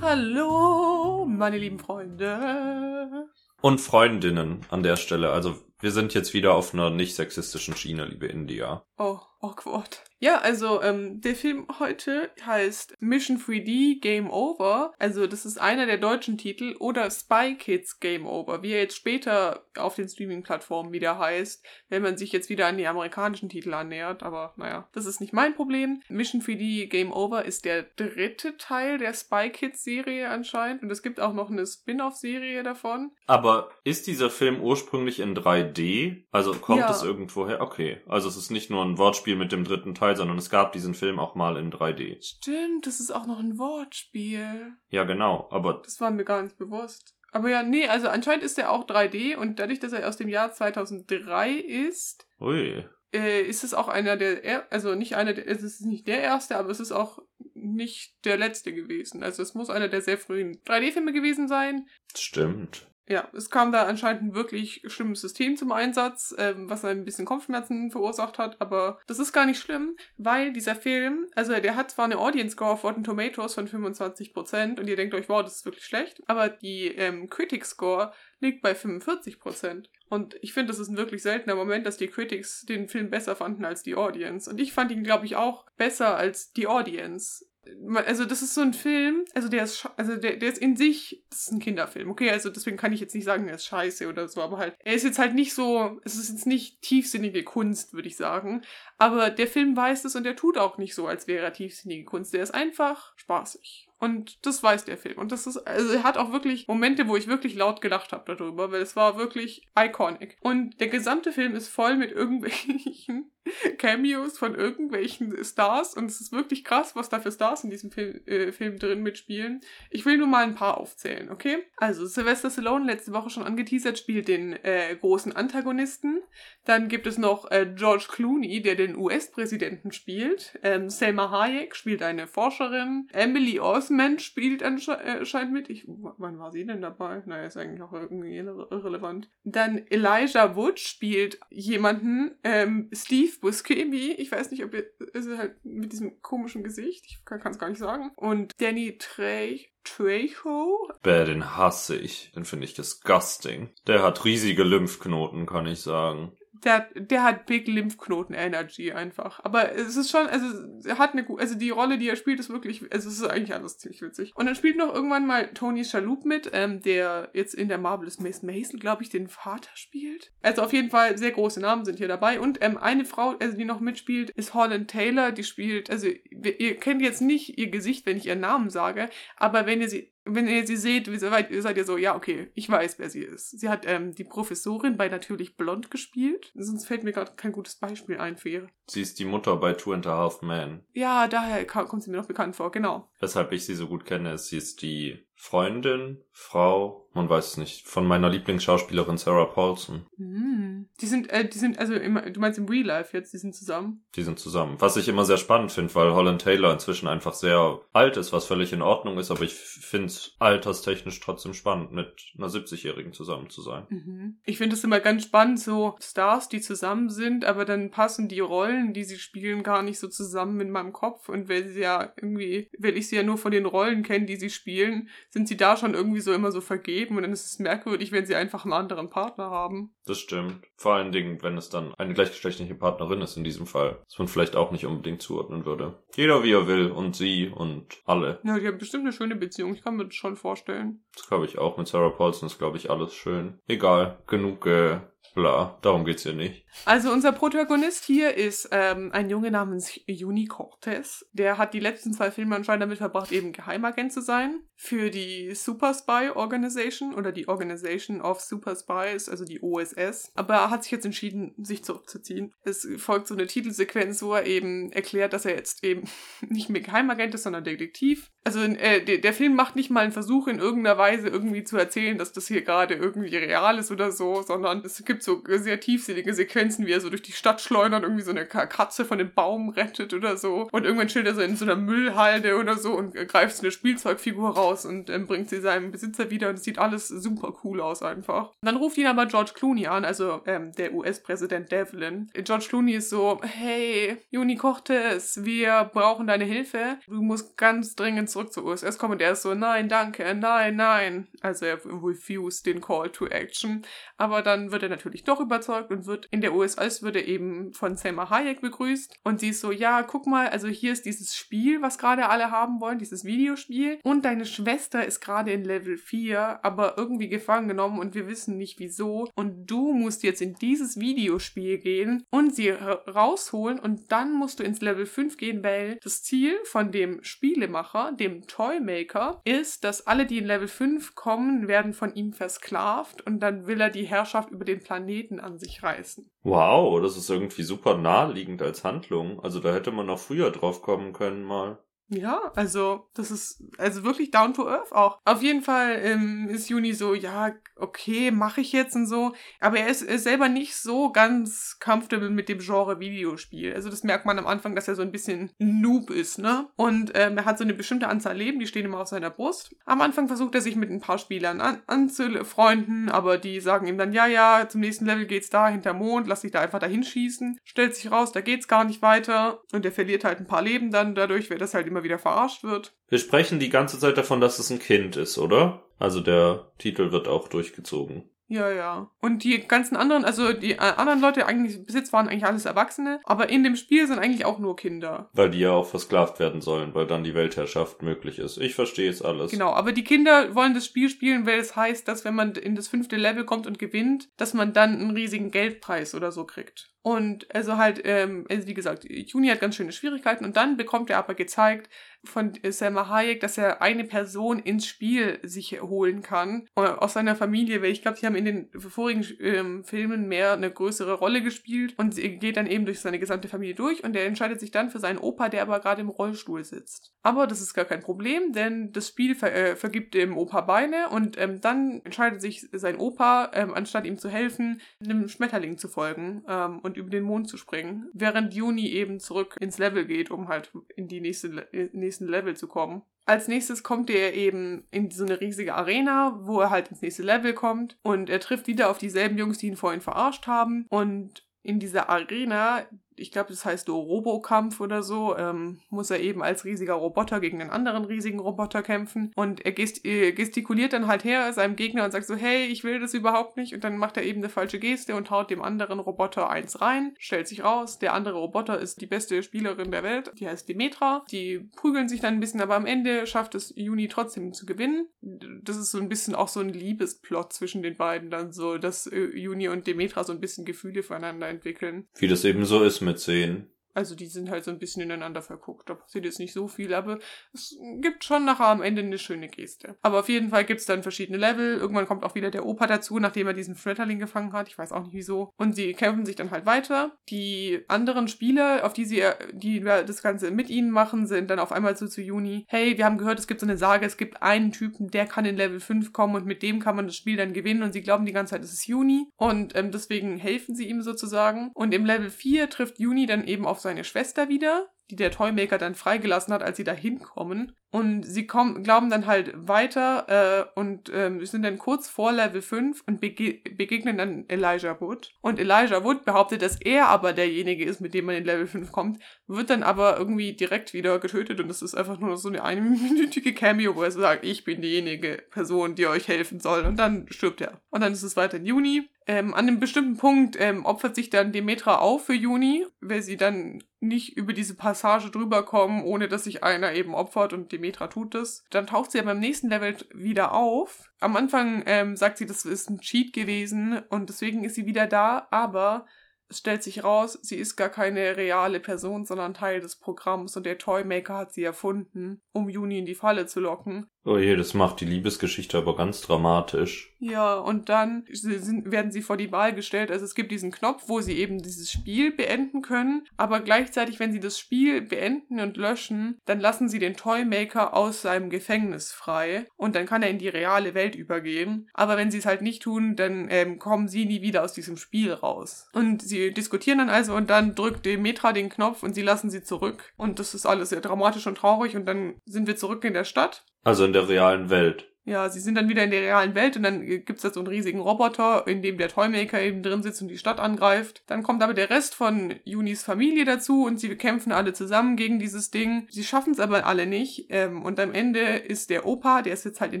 [0.00, 3.28] Hallo, meine lieben Freunde.
[3.62, 5.30] Und Freundinnen an der Stelle.
[5.30, 8.84] Also wir sind jetzt wieder auf einer nicht sexistischen Schiene, liebe India.
[8.98, 10.02] Oh, awkward.
[10.22, 14.92] Ja, also ähm, der Film heute heißt Mission 3D Game Over.
[15.00, 18.94] Also das ist einer der deutschen Titel oder Spy Kids Game Over, wie er jetzt
[18.94, 23.74] später auf den Streaming-Plattformen wieder heißt, wenn man sich jetzt wieder an die amerikanischen Titel
[23.74, 24.22] annähert.
[24.22, 26.02] Aber naja, das ist nicht mein Problem.
[26.08, 31.02] Mission 3D Game Over ist der dritte Teil der Spy Kids Serie anscheinend und es
[31.02, 33.10] gibt auch noch eine Spin-off-Serie davon.
[33.26, 36.22] Aber ist dieser Film ursprünglich in 3D?
[36.30, 36.90] Also kommt Ja.
[36.90, 37.60] es irgendwo her?
[37.60, 37.98] Okay.
[38.06, 40.94] Also es ist nicht nur ein Wortspiel mit dem dritten Teil, sondern es gab diesen
[40.94, 42.18] Film auch mal in 3D.
[42.22, 44.72] Stimmt, das ist auch noch ein Wortspiel.
[44.90, 45.48] Ja, genau.
[45.50, 47.14] Aber Das war mir gar nicht bewusst.
[47.30, 50.28] Aber ja, nee, also anscheinend ist er auch 3D und dadurch, dass er aus dem
[50.28, 52.84] Jahr 2003 ist, ui.
[53.14, 56.20] äh, ist es auch einer der, er also nicht einer der, es ist nicht der
[56.20, 57.20] erste, aber es ist auch
[57.54, 59.22] nicht der letzte gewesen.
[59.22, 61.86] Also es muss einer der sehr frühen 3D-Filme gewesen sein.
[62.14, 62.86] Stimmt.
[63.08, 67.24] Ja, es kam da anscheinend ein wirklich schlimmes System zum Einsatz, ähm, was ein bisschen
[67.24, 71.90] Kopfschmerzen verursacht hat, aber das ist gar nicht schlimm, weil dieser Film, also der hat
[71.90, 75.56] zwar eine Audience Score auf Rotten Tomatoes von 25% und ihr denkt euch, wow, das
[75.56, 79.86] ist wirklich schlecht, aber die ähm, Critic Score liegt bei 45%.
[80.08, 83.34] Und ich finde, das ist ein wirklich seltener Moment, dass die Critics den Film besser
[83.34, 84.50] fanden als die Audience.
[84.50, 87.46] Und ich fand ihn, glaube ich, auch besser als die Audience.
[87.94, 91.22] Also das ist so ein Film, also der ist, also der, der ist in sich,
[91.30, 94.08] das ist ein Kinderfilm, okay, also deswegen kann ich jetzt nicht sagen, er ist scheiße
[94.08, 97.44] oder so, aber halt, er ist jetzt halt nicht so, es ist jetzt nicht tiefsinnige
[97.44, 98.62] Kunst, würde ich sagen,
[98.98, 102.04] aber der Film weiß es und der tut auch nicht so, als wäre er tiefsinnige
[102.04, 103.88] Kunst, der ist einfach spaßig.
[104.02, 105.16] Und das weiß der Film.
[105.16, 108.34] Und das ist, also er hat auch wirklich Momente, wo ich wirklich laut gelacht habe
[108.34, 110.36] darüber, weil es war wirklich iconic.
[110.40, 113.30] Und der gesamte Film ist voll mit irgendwelchen
[113.78, 117.90] Cameos von irgendwelchen Stars und es ist wirklich krass, was da für Stars in diesem
[117.90, 119.60] Film, äh, Film drin mitspielen.
[119.90, 121.58] Ich will nur mal ein paar aufzählen, okay?
[121.76, 126.22] Also Sylvester Stallone, letzte Woche schon angeteasert, spielt den äh, großen Antagonisten.
[126.64, 130.58] Dann gibt es noch äh, George Clooney, der den US-Präsidenten spielt.
[130.62, 133.08] Ähm, Selma Hayek spielt eine Forscherin.
[133.12, 133.58] Emily
[133.92, 135.70] Osment spielt ansche äh, anscheinend mit.
[135.70, 137.22] Ich, wann war sie denn dabei?
[137.26, 139.30] Naja, ist eigentlich auch irgendwie irre irrelevant.
[139.44, 144.14] Dann Elijah Wood spielt jemanden, ähm, Steve Buscemi.
[144.16, 147.04] Ich weiß nicht, ob ihr, ist halt mit diesem komischen Gesicht.
[147.06, 148.12] Ich kann es gar nicht sagen.
[148.16, 149.60] Und Danny Trejo.
[149.84, 150.88] Trejo?
[151.02, 152.30] Bäh, den hasse ich.
[152.36, 153.70] Den finde ich disgusting.
[153.88, 156.36] Der hat riesige Lymphknoten, kann ich sagen.
[156.64, 159.40] Der, der hat Big Lymphknoten Energy einfach.
[159.44, 160.46] Aber es ist schon, also
[160.84, 163.54] er hat eine, also die Rolle, die er spielt, ist wirklich, also es ist eigentlich
[163.54, 164.32] alles ziemlich witzig.
[164.34, 168.20] Und dann spielt noch irgendwann mal Tony Shalhoub mit, ähm, der jetzt in der Marvelous
[168.20, 170.32] Miss Maisel, glaube ich, den Vater spielt.
[170.42, 172.40] Also auf jeden Fall sehr große Namen sind hier dabei.
[172.40, 176.76] Und ähm, eine Frau, also die noch mitspielt, ist Holland Taylor, die spielt, also ihr
[176.76, 180.46] kennt jetzt nicht ihr Gesicht, wenn ich ihren Namen sage, aber wenn ihr sie wenn
[180.46, 183.58] ihr sie seht, seid, ihr so, ja, okay, ich weiß, wer sie ist.
[183.58, 186.52] Sie hat ähm, die Professorin bei Natürlich Blond gespielt.
[186.54, 188.68] Sonst fällt mir gerade kein gutes Beispiel ein für ihre.
[188.86, 190.84] Sie ist die Mutter bei Two and a Half Men.
[190.92, 193.10] Ja, daher kommt sie mir noch bekannt vor, genau.
[193.20, 197.56] Weshalb ich sie so gut kenne, ist, sie ist die Freundin, Frau, man weiß es
[197.56, 200.06] nicht, von meiner Lieblingsschauspielerin Sarah Paulson.
[200.16, 200.86] Mhm.
[201.00, 203.54] Die sind, äh, die sind, also immer, du meinst im Real Life jetzt, die sind
[203.54, 204.02] zusammen.
[204.14, 204.76] Die sind zusammen.
[204.78, 208.46] Was ich immer sehr spannend finde, weil Holland Taylor inzwischen einfach sehr alt ist, was
[208.46, 213.50] völlig in Ordnung ist, aber ich finde es alterstechnisch trotzdem spannend, mit einer 70-Jährigen zusammen
[213.50, 213.86] zu sein.
[213.90, 214.36] Mhm.
[214.44, 218.40] Ich finde es immer ganz spannend, so Stars, die zusammen sind, aber dann passen die
[218.40, 221.28] Rollen, die sie spielen, gar nicht so zusammen in meinem Kopf.
[221.28, 224.36] Und weil sie ja irgendwie, weil ich sie ja nur von den Rollen kenne, die
[224.36, 227.58] sie spielen, sind sie da schon irgendwie so immer so vergeben und dann ist es
[227.58, 229.94] merkwürdig, wenn sie einfach einen anderen Partner haben.
[230.06, 230.64] Das stimmt.
[230.76, 234.28] Vor allen Dingen, wenn es dann eine gleichgeschlechtliche Partnerin ist in diesem Fall, was man
[234.28, 236.02] vielleicht auch nicht unbedingt zuordnen würde.
[236.14, 238.40] Jeder wie er will und sie und alle.
[238.44, 241.04] Ja, die haben bestimmt eine schöne Beziehung, ich kann mir das schon vorstellen.
[241.14, 241.76] Das glaube ich auch.
[241.76, 243.58] Mit Sarah Paulson ist, glaube ich, alles schön.
[243.66, 244.22] Egal.
[244.26, 245.00] Genug, äh,
[245.34, 245.78] bla.
[245.82, 246.64] Darum geht's hier nicht.
[246.84, 251.26] Also unser Protagonist hier ist ähm, ein Junge namens Juni Cortez.
[251.32, 254.60] Der hat die letzten zwei Filme anscheinend damit verbracht, eben Geheimagent zu sein.
[254.74, 260.32] Für die Super Spy Organization oder die Organization of Super Spies, also die OSS.
[260.34, 262.52] Aber er hat sich jetzt entschieden, sich zurückzuziehen.
[262.64, 266.08] Es folgt so eine Titelsequenz, wo er eben erklärt, dass er jetzt eben
[266.48, 268.30] nicht mehr Geheimagent ist, sondern Detektiv.
[268.44, 272.18] Also äh, der, Film macht nicht mal einen Versuch in irgendeiner Weise irgendwie zu erzählen,
[272.18, 276.34] dass das hier gerade irgendwie real ist oder so, sondern es gibt so sehr tiefsinnige
[276.34, 279.32] Sequenzen, wie er so durch die Stadt schleudert, irgendwie so eine Ka- Katze von dem
[279.32, 280.68] Baum rettet oder so.
[280.72, 283.62] Und irgendwann chillt er so in so einer Müllhalde oder so und äh, greift so
[283.62, 287.54] eine Spielzeugfigur raus und ähm, bringt sie seinem Besitzer wieder und es sieht alles super
[287.62, 288.48] cool aus einfach.
[288.48, 292.28] Und dann ruft ihn aber George Clooney an, also ähm, der US-Präsident Devlin.
[292.34, 296.98] George Clooney ist so, hey, Juni Cortez, wir brauchen deine Hilfe.
[297.06, 300.76] Du musst ganz dringend zurück zur USS kommen und er ist so, nein, danke, nein,
[300.76, 301.28] nein.
[301.40, 303.82] Also er refused den Call to Action.
[304.16, 307.72] Aber dann wird er natürlich doch überzeugt und wird in der USS wird er eben
[307.72, 311.36] von Selma Hayek begrüßt und sie ist so, ja, guck mal, also hier ist dieses
[311.36, 315.96] Spiel, was gerade alle haben wollen, dieses Videospiel und deine Schwester ist gerade in Level
[315.96, 320.54] 4, aber irgendwie gefangen genommen und wir wissen nicht wieso und du musst jetzt in
[320.54, 325.98] dieses Videospiel gehen und sie rausholen und dann musst du ins Level 5 gehen, weil
[326.02, 331.68] das Ziel von dem Spielemacher, dem Toymaker, ist, dass alle, die in Level 5 kommen,
[331.68, 335.82] werden von ihm versklavt und dann will er die Herrschaft über den Planeten an sich
[335.82, 336.30] reißen.
[336.42, 339.40] Wow, das ist irgendwie super naheliegend als Handlung.
[339.40, 341.78] Also da hätte man noch früher drauf kommen können mal.
[342.14, 345.18] Ja, also das ist also wirklich down to earth auch.
[345.24, 349.32] Auf jeden Fall ähm, ist Juni so, ja, okay, mache ich jetzt und so.
[349.60, 353.72] Aber er ist, ist selber nicht so ganz comfortable mit dem Genre Videospiel.
[353.74, 356.68] Also das merkt man am Anfang, dass er so ein bisschen Noob ist, ne?
[356.76, 359.74] Und ähm, er hat so eine bestimmte Anzahl Leben, die stehen immer auf seiner Brust.
[359.86, 363.96] Am Anfang versucht er sich mit ein paar Spielern an, anzufreunden, aber die sagen ihm
[363.98, 367.02] dann, ja, ja, zum nächsten Level geht's da hinter Mond, lass dich da einfach dahin
[367.02, 367.58] schießen.
[367.64, 369.62] Stellt sich raus, da geht's gar nicht weiter.
[369.72, 372.64] Und er verliert halt ein paar Leben dann dadurch, wird das halt immer wieder verarscht
[372.64, 372.94] wird.
[373.08, 375.82] Wir sprechen die ganze Zeit davon, dass es ein Kind ist, oder?
[375.98, 378.28] Also der Titel wird auch durchgezogen.
[378.52, 379.10] Ja, ja.
[379.22, 382.66] Und die ganzen anderen, also die äh, anderen Leute eigentlich bis jetzt waren eigentlich alles
[382.66, 385.30] Erwachsene, aber in dem Spiel sind eigentlich auch nur Kinder.
[385.32, 388.58] Weil die ja auch versklavt werden sollen, weil dann die Weltherrschaft möglich ist.
[388.58, 389.52] Ich verstehe es alles.
[389.52, 392.76] Genau, aber die Kinder wollen das Spiel spielen, weil es heißt, dass wenn man in
[392.76, 396.92] das fünfte Level kommt und gewinnt, dass man dann einen riesigen Geldpreis oder so kriegt.
[397.00, 401.10] Und also halt, ähm, also wie gesagt, Juni hat ganz schöne Schwierigkeiten und dann bekommt
[401.10, 401.90] er aber gezeigt
[402.24, 407.34] von Selma Hayek, dass er eine Person ins Spiel sich holen kann äh, aus seiner
[407.34, 411.42] Familie, weil ich glaube, sie haben in den vorigen ähm, Filmen mehr eine größere Rolle
[411.42, 414.70] gespielt und sie geht dann eben durch seine gesamte Familie durch und er entscheidet sich
[414.70, 417.12] dann für seinen Opa, der aber gerade im Rollstuhl sitzt.
[417.22, 421.08] Aber das ist gar kein Problem, denn das Spiel ver äh, vergibt dem Opa Beine
[421.10, 425.88] und ähm, dann entscheidet sich sein Opa, ähm, anstatt ihm zu helfen, einem Schmetterling zu
[425.88, 430.04] folgen ähm, und und über den Mond zu springen, während Juni eben zurück ins Level
[430.04, 431.66] geht, um halt in die nächste,
[432.12, 433.02] nächsten Level zu kommen.
[433.24, 437.22] Als nächstes kommt er eben in so eine riesige Arena, wo er halt ins nächste
[437.22, 441.46] Level kommt und er trifft wieder auf dieselben Jungs, die ihn vorhin verarscht haben und
[441.62, 442.84] in dieser Arena
[443.16, 447.60] ich glaube, das heißt Robokampf oder so, ähm, muss er eben als riesiger Roboter gegen
[447.60, 449.32] einen anderen riesigen Roboter kämpfen.
[449.36, 452.84] Und er gest äh, gestikuliert dann halt her seinem Gegner und sagt so, hey, ich
[452.84, 453.74] will das überhaupt nicht.
[453.74, 457.14] Und dann macht er eben eine falsche Geste und haut dem anderen Roboter eins rein.
[457.18, 460.32] Stellt sich raus, der andere Roboter ist die beste Spielerin der Welt.
[460.38, 461.24] Die heißt Demetra.
[461.30, 465.08] Die prügeln sich dann ein bisschen, aber am Ende schafft es Juni trotzdem zu gewinnen.
[465.20, 469.06] Das ist so ein bisschen auch so ein Liebesplot zwischen den beiden dann so, dass
[469.06, 472.06] äh, Juni und Demetra so ein bisschen Gefühle füreinander entwickeln.
[472.16, 473.68] Wie das eben so ist mit sehen.
[473.94, 475.88] Also die sind halt so ein bisschen ineinander verguckt.
[475.88, 477.18] Da passiert jetzt nicht so viel, aber
[477.52, 479.96] es gibt schon nachher am Ende eine schöne Geste.
[480.02, 481.76] Aber auf jeden Fall gibt es dann verschiedene Level.
[481.76, 484.68] Irgendwann kommt auch wieder der Opa dazu, nachdem er diesen Schmetterling gefangen hat.
[484.68, 485.52] Ich weiß auch nicht wieso.
[485.56, 487.12] Und sie kämpfen sich dann halt weiter.
[487.28, 491.72] Die anderen Spieler, auf die sie die das Ganze mit ihnen machen, sind dann auf
[491.72, 492.64] einmal so zu Juni.
[492.68, 495.44] Hey, wir haben gehört, es gibt so eine Sage, es gibt einen Typen, der kann
[495.44, 497.82] in Level 5 kommen und mit dem kann man das Spiel dann gewinnen.
[497.82, 499.28] Und sie glauben die ganze Zeit, es ist Juni.
[499.36, 501.70] Und ähm, deswegen helfen sie ihm sozusagen.
[501.74, 505.76] Und im Level 4 trifft Juni dann eben auf seine Schwester wieder, die der Toymaker
[505.76, 507.76] dann freigelassen hat, als sie da hinkommen.
[507.90, 510.26] Und sie kommen, glauben dann halt weiter
[510.74, 515.34] äh, und ähm, sind dann kurz vor Level 5 und bege begegnen dann Elijah Wood.
[515.42, 518.90] Und Elijah Wood behauptet, dass er aber derjenige ist, mit dem man in Level 5
[518.90, 522.64] kommt, wird dann aber irgendwie direkt wieder getötet und es ist einfach nur so eine
[522.64, 526.84] einminütige Cameo, wo er sagt, ich bin diejenige Person, die euch helfen soll.
[526.84, 527.82] Und dann stirbt er.
[527.90, 529.10] Und dann ist es weiter in Juni.
[529.26, 533.36] Ähm, an einem bestimmten Punkt ähm, opfert sich dann Demetra auf für Juni, weil sie
[533.36, 538.08] dann nicht über diese Passage drüber kommen, ohne dass sich einer eben opfert und Demetra
[538.08, 538.64] tut es.
[538.70, 541.10] Dann taucht sie ja beim nächsten Level wieder auf.
[541.20, 545.06] Am Anfang ähm, sagt sie, das ist ein Cheat gewesen und deswegen ist sie wieder
[545.06, 546.06] da, aber
[546.48, 550.66] es stellt sich raus, sie ist gar keine reale Person, sondern Teil des Programms und
[550.66, 554.10] der Toymaker hat sie erfunden, um Juni in die Falle zu locken.
[554.24, 557.12] Oh je, das macht die Liebesgeschichte aber ganz dramatisch.
[557.18, 560.12] Ja, und dann sind, werden sie vor die Wahl gestellt.
[560.12, 564.32] Also es gibt diesen Knopf, wo sie eben dieses Spiel beenden können, aber gleichzeitig, wenn
[564.32, 569.66] sie das Spiel beenden und löschen, dann lassen sie den Toymaker aus seinem Gefängnis frei
[569.76, 571.88] und dann kann er in die reale Welt übergehen.
[571.92, 574.96] Aber wenn sie es halt nicht tun, dann ähm, kommen sie nie wieder aus diesem
[574.96, 575.88] Spiel raus.
[575.94, 579.64] Und sie diskutieren dann also und dann drückt Demetra den Knopf und sie lassen sie
[579.64, 580.12] zurück.
[580.16, 583.24] Und das ist alles sehr dramatisch und traurig und dann sind wir zurück in der
[583.24, 585.11] Stadt also in der realen Welt.
[585.24, 587.68] Ja, sie sind dann wieder in der realen Welt und dann gibt's da so einen
[587.68, 591.22] riesigen Roboter, in dem der Toymaker eben drin sitzt und die Stadt angreift.
[591.26, 595.38] Dann kommt aber der Rest von Junis Familie dazu und sie kämpfen alle zusammen gegen
[595.38, 596.08] dieses Ding.
[596.10, 597.46] Sie schaffen es aber alle nicht.
[597.50, 600.00] Ähm, und am Ende ist der Opa, der ist jetzt halt in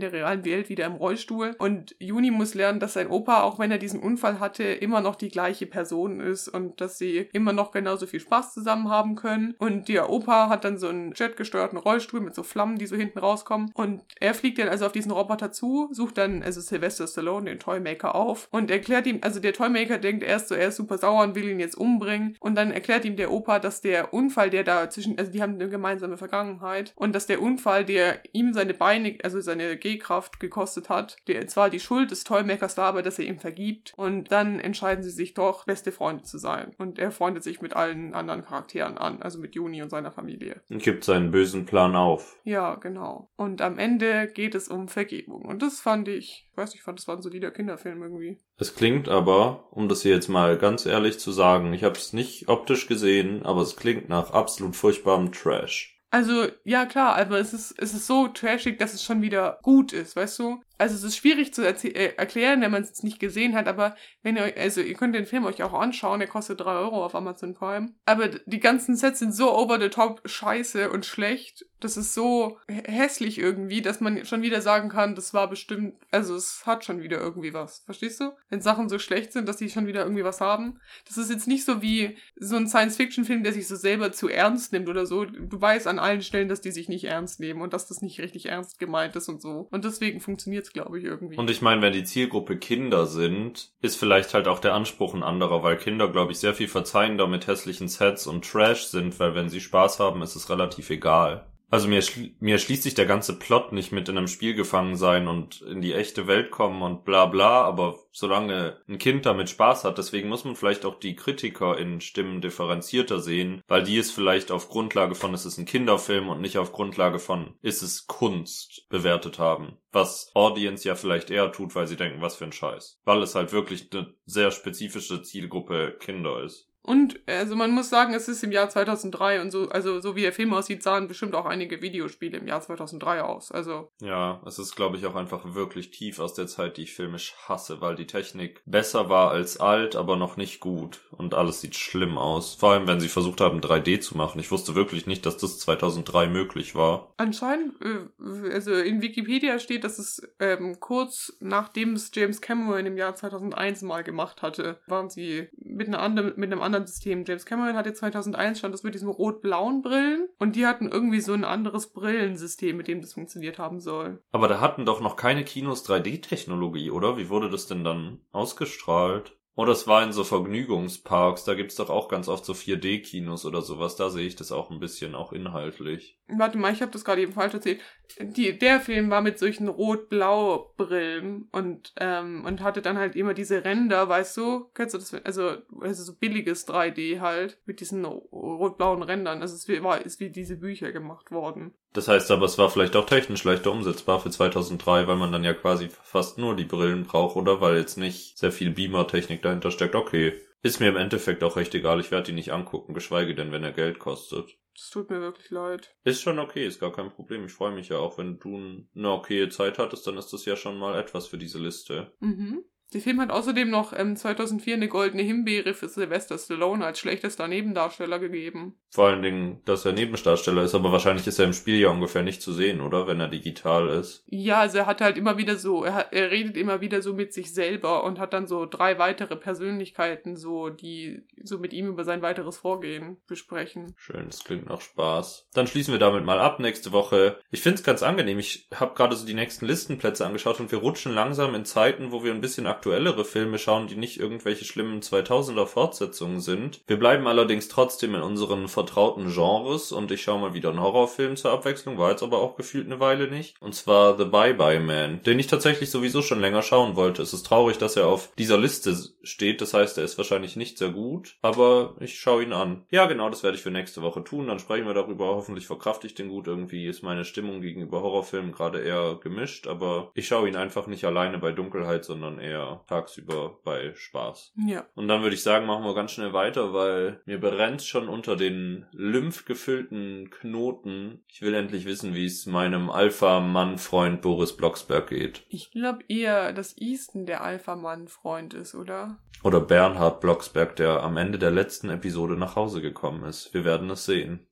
[0.00, 1.54] der realen Welt wieder im Rollstuhl.
[1.58, 5.14] Und Juni muss lernen, dass sein Opa, auch wenn er diesen Unfall hatte, immer noch
[5.14, 9.54] die gleiche Person ist und dass sie immer noch genauso viel Spaß zusammen haben können.
[9.58, 13.20] Und der Opa hat dann so einen jetgesteuerten Rollstuhl mit so Flammen, die so hinten
[13.20, 13.70] rauskommen.
[13.74, 17.58] Und er fliegt dann also auf diesen Roboter zu, sucht dann also Sylvester Stallone, den
[17.58, 21.22] Toymaker, auf und erklärt ihm, also der Toymaker denkt erst so, er ist super sauer
[21.22, 22.36] und will ihn jetzt umbringen.
[22.40, 25.54] Und dann erklärt ihm der Opa, dass der Unfall, der da zwischen, also die haben
[25.54, 30.88] eine gemeinsame Vergangenheit und dass der Unfall, der ihm seine Beine, also seine Gehkraft gekostet
[30.88, 33.92] hat, der zwar die Schuld des Toymakers war, aber dass er ihm vergibt.
[33.96, 36.72] Und dann entscheiden sie sich doch, beste Freunde zu sein.
[36.78, 40.60] Und er freundet sich mit allen anderen Charakteren an, also mit Juni und seiner Familie.
[40.68, 42.38] Und gibt seinen bösen Plan auf.
[42.44, 43.30] Ja, genau.
[43.36, 45.42] Und am Ende geht es um Vergebung.
[45.42, 48.38] Und das fand ich, ich weiß nicht, ich fand das war ein solider Kinderfilm irgendwie.
[48.56, 52.12] Es klingt aber, um das hier jetzt mal ganz ehrlich zu sagen, ich habe es
[52.12, 55.98] nicht optisch gesehen, aber es klingt nach absolut furchtbarem Trash.
[56.14, 59.94] Also, ja klar, aber es ist, es ist so trashig, dass es schon wieder gut
[59.94, 60.62] ist, weißt du?
[60.76, 64.36] Also es ist schwierig zu äh, erklären, wenn man es nicht gesehen hat, aber wenn
[64.36, 67.54] ihr, also ihr könnt den Film euch auch anschauen, der kostet drei Euro auf Amazon
[67.54, 67.94] Prime.
[68.04, 71.64] Aber die ganzen Sets sind so over the top scheiße und schlecht.
[71.82, 76.36] Das ist so hässlich irgendwie, dass man schon wieder sagen kann, das war bestimmt, also
[76.36, 77.80] es hat schon wieder irgendwie was.
[77.80, 78.32] Verstehst du?
[78.48, 80.78] Wenn Sachen so schlecht sind, dass die schon wieder irgendwie was haben.
[81.08, 84.72] Das ist jetzt nicht so wie so ein Science-Fiction-Film, der sich so selber zu ernst
[84.72, 85.24] nimmt oder so.
[85.24, 88.20] Du weißt an allen Stellen, dass die sich nicht ernst nehmen und dass das nicht
[88.20, 89.66] richtig ernst gemeint ist und so.
[89.72, 91.36] Und deswegen funktioniert es, glaube ich, irgendwie.
[91.36, 95.24] Und ich meine, wenn die Zielgruppe Kinder sind, ist vielleicht halt auch der Anspruch ein
[95.24, 99.34] anderer, weil Kinder, glaube ich, sehr viel verzeihender mit hässlichen Sets und Trash sind, weil
[99.34, 101.46] wenn sie Spaß haben, ist es relativ egal.
[101.72, 102.04] Also mir,
[102.38, 105.80] mir schließt sich der ganze Plot nicht mit in einem Spiel gefangen sein und in
[105.80, 110.28] die echte Welt kommen und bla bla, aber solange ein Kind damit Spaß hat, deswegen
[110.28, 114.68] muss man vielleicht auch die Kritiker in Stimmen differenzierter sehen, weil die es vielleicht auf
[114.68, 119.38] Grundlage von es ist ein Kinderfilm und nicht auf Grundlage von ist es Kunst bewertet
[119.38, 119.78] haben.
[119.92, 123.00] Was Audience ja vielleicht eher tut, weil sie denken, was für ein Scheiß.
[123.06, 126.68] Weil es halt wirklich eine sehr spezifische Zielgruppe Kinder ist.
[126.82, 130.22] Und also man muss sagen, es ist im Jahr 2003 und so, also so wie
[130.22, 133.52] der Film aussieht, sahen bestimmt auch einige Videospiele im Jahr 2003 aus.
[133.52, 136.94] Also ja, es ist glaube ich auch einfach wirklich tief aus der Zeit, die ich
[136.94, 141.60] filmisch hasse, weil die Technik besser war als alt, aber noch nicht gut und alles
[141.60, 142.54] sieht schlimm aus.
[142.54, 144.40] Vor allem, wenn sie versucht haben 3D zu machen.
[144.40, 147.12] Ich wusste wirklich nicht, dass das 2003 möglich war.
[147.16, 152.96] Anscheinend, äh, also in Wikipedia steht, dass es ähm, kurz nachdem es James Cameron im
[152.96, 157.24] Jahr 2001 mal gemacht hatte, waren sie mit einer anderen mit einem anderen anderen System.
[157.26, 161.32] James Cameron hatte 2001 schon das mit diesen rot-blauen Brillen und die hatten irgendwie so
[161.32, 164.22] ein anderes Brillensystem, mit dem das funktioniert haben soll.
[164.32, 167.16] Aber da hatten doch noch keine Kinos 3D-Technologie, oder?
[167.16, 169.36] Wie wurde das denn dann ausgestrahlt?
[169.54, 173.60] Oder es war in so Vergnügungsparks, da gibt's doch auch ganz oft so 4D-Kinos oder
[173.60, 176.18] sowas, da sehe ich das auch ein bisschen, auch inhaltlich.
[176.38, 177.80] Warte mal, ich habe das gerade eben falsch erzählt.
[178.20, 183.64] Die, der Film war mit solchen Rot-Blau-Brillen und, ähm, und hatte dann halt immer diese
[183.64, 184.70] Ränder, weißt du?
[184.74, 185.14] Kennst du das?
[185.24, 189.40] Also, also so billiges 3D halt, mit diesen rot-blauen Rändern.
[189.40, 191.72] Also es war, ist wie diese Bücher gemacht worden.
[191.92, 195.44] Das heißt aber, es war vielleicht auch technisch leichter umsetzbar für 2003, weil man dann
[195.44, 197.60] ja quasi fast nur die Brillen braucht, oder?
[197.60, 199.94] Weil jetzt nicht sehr viel Beamer-Technik dahinter steckt.
[199.94, 200.34] Okay.
[200.64, 203.64] Ist mir im Endeffekt auch recht egal, ich werde die nicht angucken, geschweige denn, wenn
[203.64, 204.56] er Geld kostet.
[204.74, 205.94] Das tut mir wirklich leid.
[206.04, 207.44] Ist schon okay, ist gar kein Problem.
[207.44, 210.56] Ich freue mich ja auch, wenn du eine okaye Zeit hattest, dann ist das ja
[210.56, 212.12] schon mal etwas für diese Liste.
[212.20, 212.64] Mhm.
[212.92, 217.48] Der Film hat außerdem noch ähm, 2004 eine goldene Himbeere für Sylvester Stallone als schlechtester
[217.48, 218.76] Nebendarsteller gegeben.
[218.90, 222.22] Vor allen Dingen, dass er Nebendarsteller ist, aber wahrscheinlich ist er im Spiel ja ungefähr
[222.22, 223.06] nicht zu sehen, oder?
[223.06, 224.24] Wenn er digital ist.
[224.26, 227.14] Ja, also er hat halt immer wieder so, er, hat, er redet immer wieder so
[227.14, 231.88] mit sich selber und hat dann so drei weitere Persönlichkeiten, so, die so mit ihm
[231.88, 233.94] über sein weiteres Vorgehen besprechen.
[233.96, 235.48] Schön, das klingt nach Spaß.
[235.54, 237.38] Dann schließen wir damit mal ab nächste Woche.
[237.50, 238.38] Ich find's ganz angenehm.
[238.38, 242.22] Ich habe gerade so die nächsten Listenplätze angeschaut und wir rutschen langsam in Zeiten, wo
[242.22, 246.80] wir ein bisschen aktuellere Filme schauen, die nicht irgendwelche schlimmen 2000er Fortsetzungen sind.
[246.88, 251.36] Wir bleiben allerdings trotzdem in unseren vertrauten Genres und ich schaue mal wieder einen Horrorfilm
[251.36, 253.54] zur Abwechslung, war jetzt aber auch gefühlt eine Weile nicht.
[253.60, 257.22] Und zwar The Bye Bye Man, den ich tatsächlich sowieso schon länger schauen wollte.
[257.22, 260.76] Es ist traurig, dass er auf dieser Liste steht, das heißt, er ist wahrscheinlich nicht
[260.76, 262.84] sehr gut, aber ich schaue ihn an.
[262.90, 266.08] Ja, genau, das werde ich für nächste Woche tun, dann sprechen wir darüber, hoffentlich verkrafte
[266.08, 266.48] ich den gut.
[266.48, 271.04] Irgendwie ist meine Stimmung gegenüber Horrorfilmen gerade eher gemischt, aber ich schaue ihn einfach nicht
[271.04, 274.52] alleine bei Dunkelheit, sondern eher ja tagsüber bei Spaß.
[274.66, 274.86] Ja.
[274.94, 278.36] Und dann würde ich sagen, machen wir ganz schnell weiter, weil mir brennt schon unter
[278.36, 281.24] den lymphgefüllten Knoten.
[281.28, 285.44] Ich will endlich wissen, wie es meinem Alpha-Mann-Freund Boris Blocksberg geht.
[285.48, 289.18] Ich glaube eher, dass Easton der Alpha-Mann-Freund ist, oder?
[289.42, 293.52] Oder Bernhard Blocksberg, der am Ende der letzten Episode nach Hause gekommen ist.
[293.54, 294.46] Wir werden es sehen.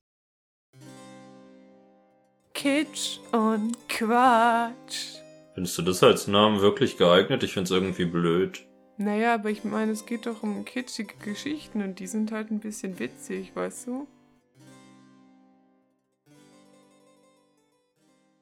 [2.53, 5.20] Kitsch und Quatsch.
[5.55, 7.43] Findest du das als Namen wirklich geeignet?
[7.43, 8.67] Ich find's irgendwie blöd.
[8.99, 12.61] Naja, aber ich meine, es geht doch um kitschige Geschichten und die sind halt ein
[12.61, 14.07] bisschen witzig, weißt du?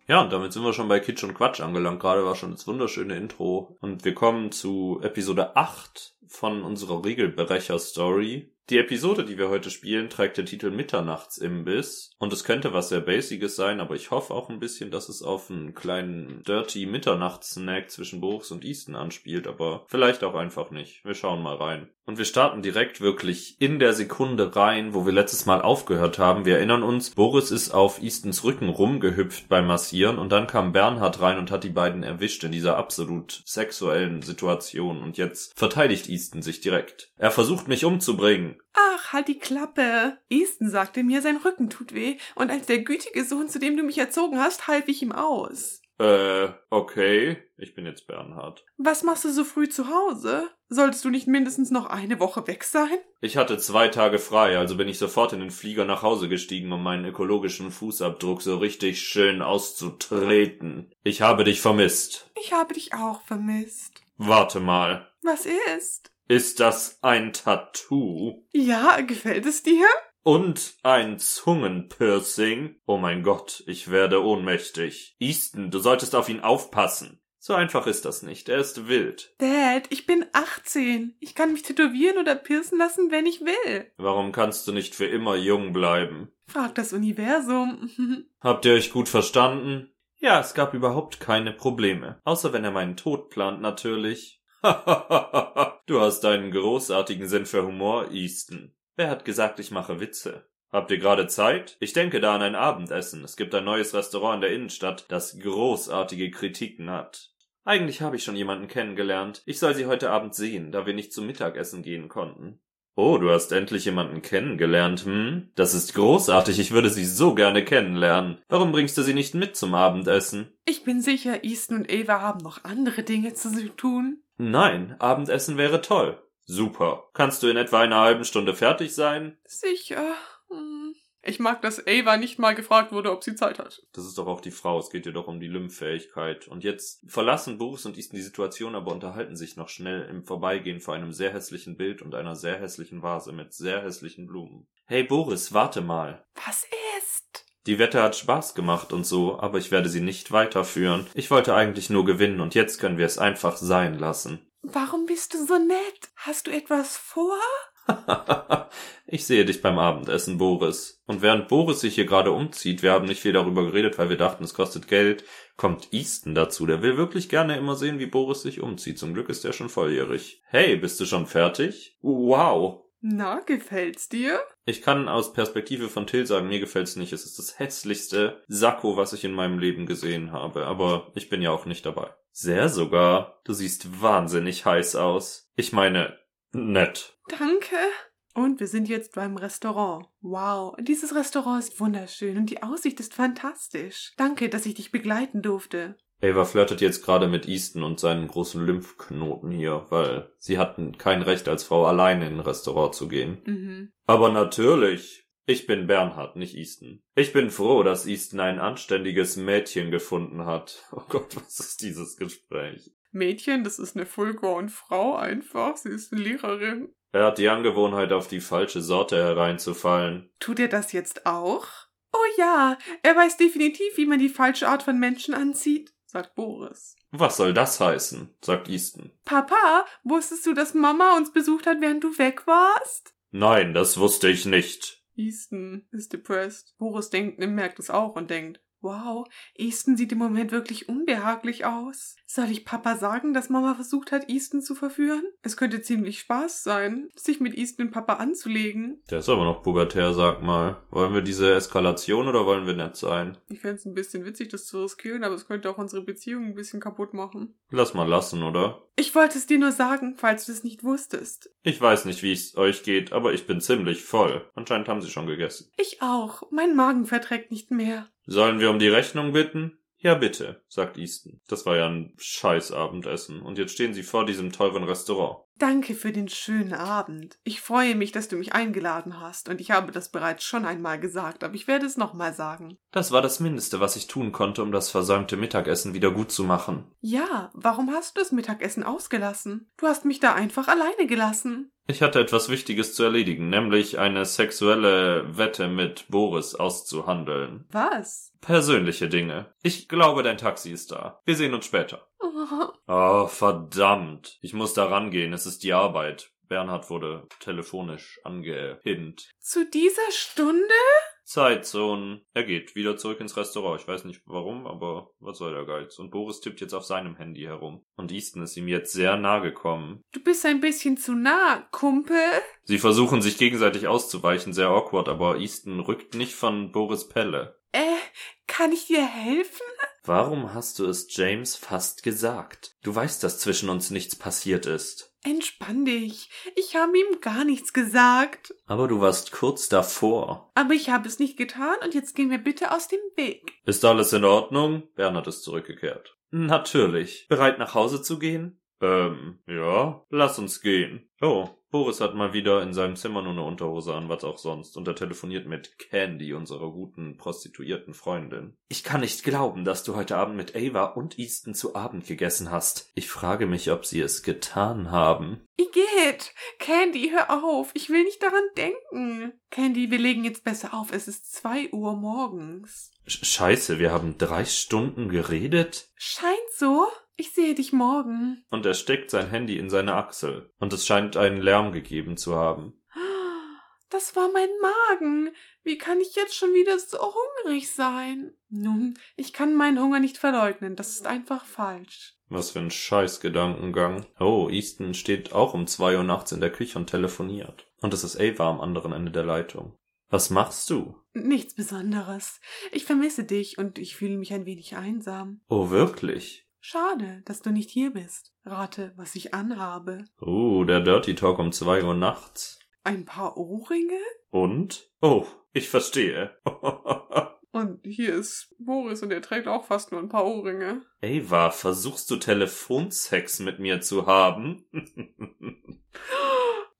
[0.08, 2.00] Ja, und damit sind wir schon bei Kitsch und Quatsch angelangt.
[2.00, 3.76] Gerade war schon das wunderschöne Intro.
[3.80, 8.52] Und wir kommen zu Episode 8 von unserer Regelbrecher-Story.
[8.70, 12.10] Die Episode, die wir heute spielen, trägt den Titel Mitternachtsimbiss.
[12.18, 15.22] Und es könnte was sehr Basiges sein, aber ich hoffe auch ein bisschen, dass es
[15.22, 21.03] auf einen kleinen Dirty Mitternachtssnack zwischen Boris und Easton anspielt, aber vielleicht auch einfach nicht.
[21.07, 21.88] Wir schauen mal rein.
[22.05, 26.46] Und wir starten direkt wirklich in der Sekunde rein, wo wir letztes Mal aufgehört haben.
[26.46, 31.20] Wir erinnern uns, Boris ist auf Eastons Rücken rumgehüpft beim Massieren und dann kam Bernhard
[31.20, 36.17] rein und hat die beiden erwischt in dieser absolut sexuellen Situation und jetzt verteidigt Easton
[36.18, 37.12] sich direkt.
[37.16, 38.60] Er versucht mich umzubringen.
[38.74, 40.18] Ach, halt die Klappe.
[40.28, 43.82] Easton sagte mir, sein Rücken tut weh und als der gütige Sohn, zu dem du
[43.82, 45.82] mich erzogen hast, half ich ihm aus.
[45.98, 47.38] Äh, okay.
[47.56, 48.64] Ich bin jetzt Bernhard.
[48.76, 50.48] Was machst du so früh zu Hause?
[50.68, 52.98] Solltest du nicht mindestens noch eine Woche weg sein?
[53.20, 56.72] Ich hatte zwei Tage frei, also bin ich sofort in den Flieger nach Hause gestiegen,
[56.72, 60.92] um meinen ökologischen Fußabdruck so richtig schön auszutreten.
[61.02, 62.30] Ich habe dich vermisst.
[62.40, 64.02] Ich habe dich auch vermisst.
[64.18, 65.07] Warte mal.
[65.22, 65.46] Was
[65.76, 66.12] ist?
[66.28, 68.44] Ist das ein Tattoo?
[68.52, 69.86] Ja, gefällt es dir?
[70.22, 72.76] Und ein Zungenpiercing?
[72.86, 75.16] Oh mein Gott, ich werde ohnmächtig.
[75.18, 77.20] Easton, du solltest auf ihn aufpassen.
[77.38, 78.48] So einfach ist das nicht.
[78.48, 79.34] Er ist wild.
[79.38, 81.16] Dad, ich bin 18.
[81.20, 83.90] Ich kann mich tätowieren oder piercen lassen, wenn ich will.
[83.96, 86.30] Warum kannst du nicht für immer jung bleiben?
[86.46, 87.88] Frag das Universum.
[88.40, 89.90] Habt ihr euch gut verstanden?
[90.18, 92.20] Ja, es gab überhaupt keine Probleme.
[92.24, 94.38] Außer wenn er meinen Tod plant, natürlich.
[95.86, 98.74] du hast einen großartigen Sinn für Humor, Easton.
[98.96, 100.48] Wer hat gesagt, ich mache Witze?
[100.70, 101.76] Habt ihr gerade Zeit?
[101.80, 103.22] Ich denke da an ein Abendessen.
[103.24, 107.30] Es gibt ein neues Restaurant in der Innenstadt, das großartige Kritiken hat.
[107.64, 109.42] Eigentlich habe ich schon jemanden kennengelernt.
[109.46, 112.61] Ich soll sie heute Abend sehen, da wir nicht zum Mittagessen gehen konnten.
[113.01, 115.53] Oh, du hast endlich jemanden kennengelernt, hm?
[115.55, 118.38] Das ist großartig, ich würde sie so gerne kennenlernen.
[118.49, 120.53] Warum bringst du sie nicht mit zum Abendessen?
[120.64, 124.24] Ich bin sicher, Easton und Eva haben noch andere Dinge zu tun.
[124.36, 126.20] Nein, Abendessen wäre toll.
[126.42, 127.05] Super.
[127.14, 129.38] Kannst du in etwa einer halben Stunde fertig sein?
[129.44, 130.16] Sicher.
[131.29, 133.83] Ich mag, dass Ava nicht mal gefragt wurde, ob sie Zeit hat.
[133.93, 136.49] Das ist doch auch die Frau, es geht ihr doch um die Lymphfähigkeit.
[136.49, 140.81] Und jetzt verlassen Boris und Easton die Situation, aber unterhalten sich noch schnell im Vorbeigehen
[140.81, 144.68] vor einem sehr hässlichen Bild und einer sehr hässlichen Vase mit sehr hässlichen Blumen.
[144.87, 146.24] Hey Boris, warte mal.
[146.47, 146.64] Was
[146.97, 147.45] ist?
[147.66, 151.07] Die Wette hat Spaß gemacht und so, aber ich werde sie nicht weiterführen.
[151.12, 154.51] Ich wollte eigentlich nur gewinnen und jetzt können wir es einfach sein lassen.
[154.62, 156.09] Warum bist du so nett?
[156.16, 157.37] Hast du etwas vor?
[159.07, 161.03] ich sehe dich beim Abendessen, Boris.
[161.07, 164.16] Und während Boris sich hier gerade umzieht, wir haben nicht viel darüber geredet, weil wir
[164.16, 165.24] dachten, es kostet Geld,
[165.57, 166.66] kommt Easton dazu.
[166.66, 168.99] Der will wirklich gerne immer sehen, wie Boris sich umzieht.
[168.99, 170.43] Zum Glück ist er schon volljährig.
[170.47, 171.97] Hey, bist du schon fertig?
[172.01, 172.84] Wow.
[173.01, 174.41] Na, gefällt's dir?
[174.64, 177.12] Ich kann aus Perspektive von Till sagen, mir gefällt's nicht.
[177.12, 180.66] Es ist das hässlichste Sakko, was ich in meinem Leben gesehen habe.
[180.66, 182.11] Aber ich bin ja auch nicht dabei.
[182.32, 183.41] Sehr sogar.
[183.45, 185.51] Du siehst wahnsinnig heiß aus.
[185.55, 186.18] Ich meine,
[186.53, 187.17] nett.
[187.29, 187.76] Danke.
[188.35, 190.07] Und wir sind jetzt beim Restaurant.
[190.20, 194.12] Wow, dieses Restaurant ist wunderschön und die Aussicht ist fantastisch.
[194.16, 195.97] Danke, dass ich dich begleiten durfte.
[196.22, 201.22] Ava flirtet jetzt gerade mit Easton und seinen großen Lymphknoten hier, weil sie hatten kein
[201.22, 203.39] Recht als Frau alleine in ein Restaurant zu gehen.
[203.45, 203.93] Mhm.
[204.07, 205.24] Aber natürlich.
[205.51, 207.03] Ich bin Bernhard, nicht Easton.
[207.14, 210.85] Ich bin froh, dass Easton ein anständiges Mädchen gefunden hat.
[210.93, 212.93] Oh Gott, was ist dieses Gespräch?
[213.12, 215.79] Mädchen, das ist eine full-grown Frau einfach.
[215.79, 216.91] Sie ist eine Lehrerin.
[217.18, 220.30] Er hat die Angewohnheit, auf die falsche Sorte hereinzufallen.
[220.38, 221.66] Tut er das jetzt auch?
[222.12, 226.94] Oh ja, er weiß definitiv, wie man die falsche Art von Menschen anzieht, sagt Boris.
[227.10, 228.32] Was soll das heißen?
[228.40, 229.10] sagt Easton.
[229.24, 233.16] Papa, wusstest du, dass Mama uns besucht hat, während du weg warst?
[233.32, 235.02] Nein, das wusste ich nicht.
[235.16, 236.76] Easton ist depressed.
[236.78, 239.26] Boris denkt, merkt es auch und denkt, Wow,
[239.57, 242.16] Easton sieht im Moment wirklich unbehaglich aus.
[242.26, 245.24] Soll ich Papa sagen, dass Mama versucht hat, Easton zu verführen?
[245.43, 249.03] Es könnte ziemlich Spaß sein, sich mit Easton und Papa anzulegen.
[249.11, 250.83] Der ist aber noch pubertär, sag mal.
[250.91, 253.37] Wollen wir diese Eskalation oder wollen wir nett sein?
[253.49, 256.45] Ich fände es ein bisschen witzig, das zu riskieren, aber es könnte auch unsere Beziehung
[256.45, 257.55] ein bisschen kaputt machen.
[257.70, 258.83] Lass mal lassen, oder?
[258.97, 261.51] Ich wollte es dir nur sagen, falls du es nicht wusstest.
[261.62, 264.51] Ich weiß nicht, wie es euch geht, aber ich bin ziemlich voll.
[264.55, 265.70] Anscheinend haben sie schon gegessen.
[265.76, 266.43] Ich auch.
[266.51, 268.09] Mein Magen verträgt nicht mehr.
[268.31, 269.79] Sollen wir um die Rechnung bitten?
[269.97, 271.41] Ja, bitte, sagt Easton.
[271.49, 273.41] Das war ja ein scheiß Abendessen.
[273.41, 275.47] Und jetzt stehen sie vor diesem teuren Restaurant.
[275.59, 277.38] Danke für den schönen Abend.
[277.42, 281.00] Ich freue mich, dass du mich eingeladen hast, und ich habe das bereits schon einmal
[281.00, 282.78] gesagt, aber ich werde es nochmal sagen.
[282.92, 286.44] Das war das Mindeste, was ich tun konnte, um das versäumte Mittagessen wieder gut zu
[286.44, 286.84] machen.
[287.00, 289.68] Ja, warum hast du das Mittagessen ausgelassen?
[289.76, 291.72] Du hast mich da einfach alleine gelassen.
[291.90, 297.64] Ich hatte etwas Wichtiges zu erledigen, nämlich eine sexuelle Wette mit Boris auszuhandeln.
[297.70, 298.30] Was?
[298.42, 299.52] Persönliche Dinge.
[299.62, 301.20] Ich glaube, dein Taxi ist da.
[301.24, 302.07] Wir sehen uns später.
[302.90, 304.38] Oh, verdammt.
[304.40, 305.34] Ich muss da rangehen.
[305.34, 306.30] Es ist die Arbeit.
[306.48, 309.30] Bernhard wurde telefonisch angehint.
[309.38, 310.74] Zu dieser Stunde?
[311.24, 312.22] Zeitzone.
[312.32, 313.78] Er geht wieder zurück ins Restaurant.
[313.78, 315.98] Ich weiß nicht warum, aber was soll der Geiz?
[315.98, 317.84] Und Boris tippt jetzt auf seinem Handy herum.
[317.96, 320.00] Und Easton ist ihm jetzt sehr nah gekommen.
[320.12, 322.16] Du bist ein bisschen zu nah, Kumpel.
[322.64, 327.60] Sie versuchen sich gegenseitig auszuweichen, sehr awkward, aber Easton rückt nicht von Boris Pelle.
[327.72, 327.98] Äh,
[328.46, 329.66] kann ich dir helfen?
[330.05, 332.76] Warum hast du es James fast gesagt?
[332.82, 335.14] Du weißt, dass zwischen uns nichts passiert ist.
[335.22, 336.30] Entspann dich.
[336.55, 338.55] Ich habe ihm gar nichts gesagt.
[338.66, 340.51] Aber du warst kurz davor.
[340.55, 343.53] Aber ich habe es nicht getan und jetzt gehen wir bitte aus dem Weg.
[343.64, 344.84] Ist alles in Ordnung?
[344.94, 346.16] Bernhard ist zurückgekehrt.
[346.30, 347.26] Natürlich.
[347.28, 348.61] Bereit nach Hause zu gehen?
[348.81, 350.05] Ähm, ja.
[350.11, 351.09] Lass uns gehen.
[351.20, 354.76] Oh, Boris hat mal wieder in seinem Zimmer nur eine Unterhose an, was auch sonst,
[354.79, 358.57] und er telefoniert mit Candy, unserer guten prostituierten Freundin.
[358.68, 362.51] Ich kann nicht glauben, dass du heute Abend mit Ava und Easton zu Abend gegessen
[362.51, 362.91] hast.
[362.95, 365.47] Ich frage mich, ob sie es getan haben.
[365.59, 367.70] Igitt, Candy, hör auf.
[367.74, 369.33] Ich will nicht daran denken.
[369.51, 370.93] Candy, wir legen jetzt besser auf.
[370.93, 372.93] Es ist zwei Uhr morgens.
[373.07, 375.91] Sch Scheiße, wir haben drei Stunden geredet?
[375.97, 376.87] Scheint so.
[377.20, 378.44] Ich sehe dich morgen.
[378.48, 380.52] Und er steckt sein Handy in seine Achsel.
[380.60, 382.80] Und es scheint einen Lärm gegeben zu haben.
[383.90, 385.34] Das war mein Magen.
[385.64, 388.34] Wie kann ich jetzt schon wieder so hungrig sein?
[388.50, 390.76] Nun, ich kann meinen Hunger nicht verleugnen.
[390.76, 392.14] Das ist einfach falsch.
[392.28, 394.06] Was für ein Scheißgedankengang.
[394.20, 397.66] Oh, Easton steht auch um zwei Uhr nachts in der Küche und telefoniert.
[397.80, 399.76] Und es ist Ava am anderen Ende der Leitung.
[400.10, 400.94] Was machst du?
[401.14, 402.40] Nichts Besonderes.
[402.70, 405.40] Ich vermisse dich und ich fühle mich ein wenig einsam.
[405.48, 406.47] Oh, wirklich?
[406.70, 408.34] Schade, dass du nicht hier bist.
[408.44, 410.04] Rate, was ich anhabe.
[410.20, 412.58] Uh, der Dirty Talk um zwei Uhr nachts.
[412.84, 413.98] Ein paar Ohrringe?
[414.28, 414.90] Und?
[415.00, 416.36] Oh, ich verstehe.
[417.52, 420.82] Und hier ist Boris und er trägt auch fast nur ein paar Ohrringe.
[421.02, 424.66] Ava, versuchst du Telefonsex mit mir zu haben?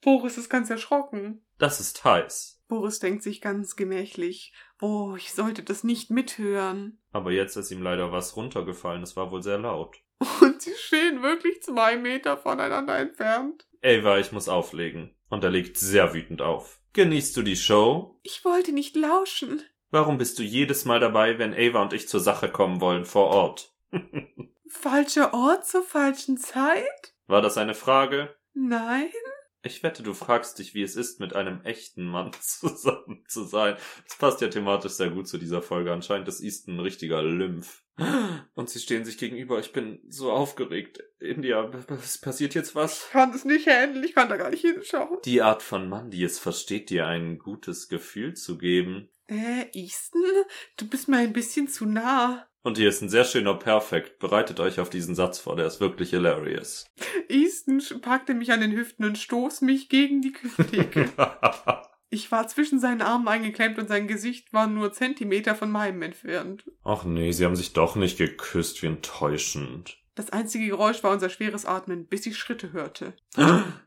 [0.01, 1.45] Boris ist ganz erschrocken.
[1.59, 2.63] Das ist heiß.
[2.69, 7.01] Boris denkt sich ganz gemächlich, oh, ich sollte das nicht mithören.
[7.13, 9.97] Aber jetzt ist ihm leider was runtergefallen, es war wohl sehr laut.
[10.41, 13.67] Und sie stehen wirklich zwei Meter voneinander entfernt.
[13.83, 15.15] Ava, ich muss auflegen.
[15.29, 16.81] Und er legt sehr wütend auf.
[16.93, 18.19] Genießt du die Show?
[18.23, 19.63] Ich wollte nicht lauschen.
[19.91, 23.29] Warum bist du jedes Mal dabei, wenn Ava und ich zur Sache kommen wollen vor
[23.29, 23.73] Ort?
[24.69, 27.15] Falscher Ort zur falschen Zeit?
[27.27, 28.35] War das eine Frage?
[28.53, 29.09] Nein.
[29.63, 33.77] Ich wette, du fragst dich, wie es ist, mit einem echten Mann zusammen zu sein.
[34.07, 35.93] Das passt ja thematisch sehr gut zu dieser Folge.
[35.93, 37.83] Anscheinend ist Easton ein richtiger Lymph.
[38.55, 39.59] Und sie stehen sich gegenüber.
[39.59, 41.03] Ich bin so aufgeregt.
[41.19, 41.69] India,
[42.01, 43.07] es passiert jetzt was?
[43.07, 45.19] Ich kann es nicht handeln, ich kann da gar nicht hinschauen.
[45.25, 49.09] Die Art von Mann, die es versteht, dir ein gutes Gefühl zu geben.
[49.27, 50.23] Äh, Easton,
[50.77, 52.49] du bist mir ein bisschen zu nah.
[52.69, 54.19] Und hier ist ein sehr schöner Perfekt.
[54.19, 56.85] Bereitet euch auf diesen Satz vor, der ist wirklich hilarious.
[57.31, 61.09] Easton packte mich an den Hüften und stoß mich gegen die Küchentheke.
[62.11, 66.65] ich war zwischen seinen Armen eingeklemmt und sein Gesicht war nur Zentimeter von meinem entfernt.
[66.85, 69.97] Ach nee, sie haben sich doch nicht geküsst, wie enttäuschend.
[70.19, 73.15] Das einzige Geräusch war unser schweres Atmen, bis ich Schritte hörte.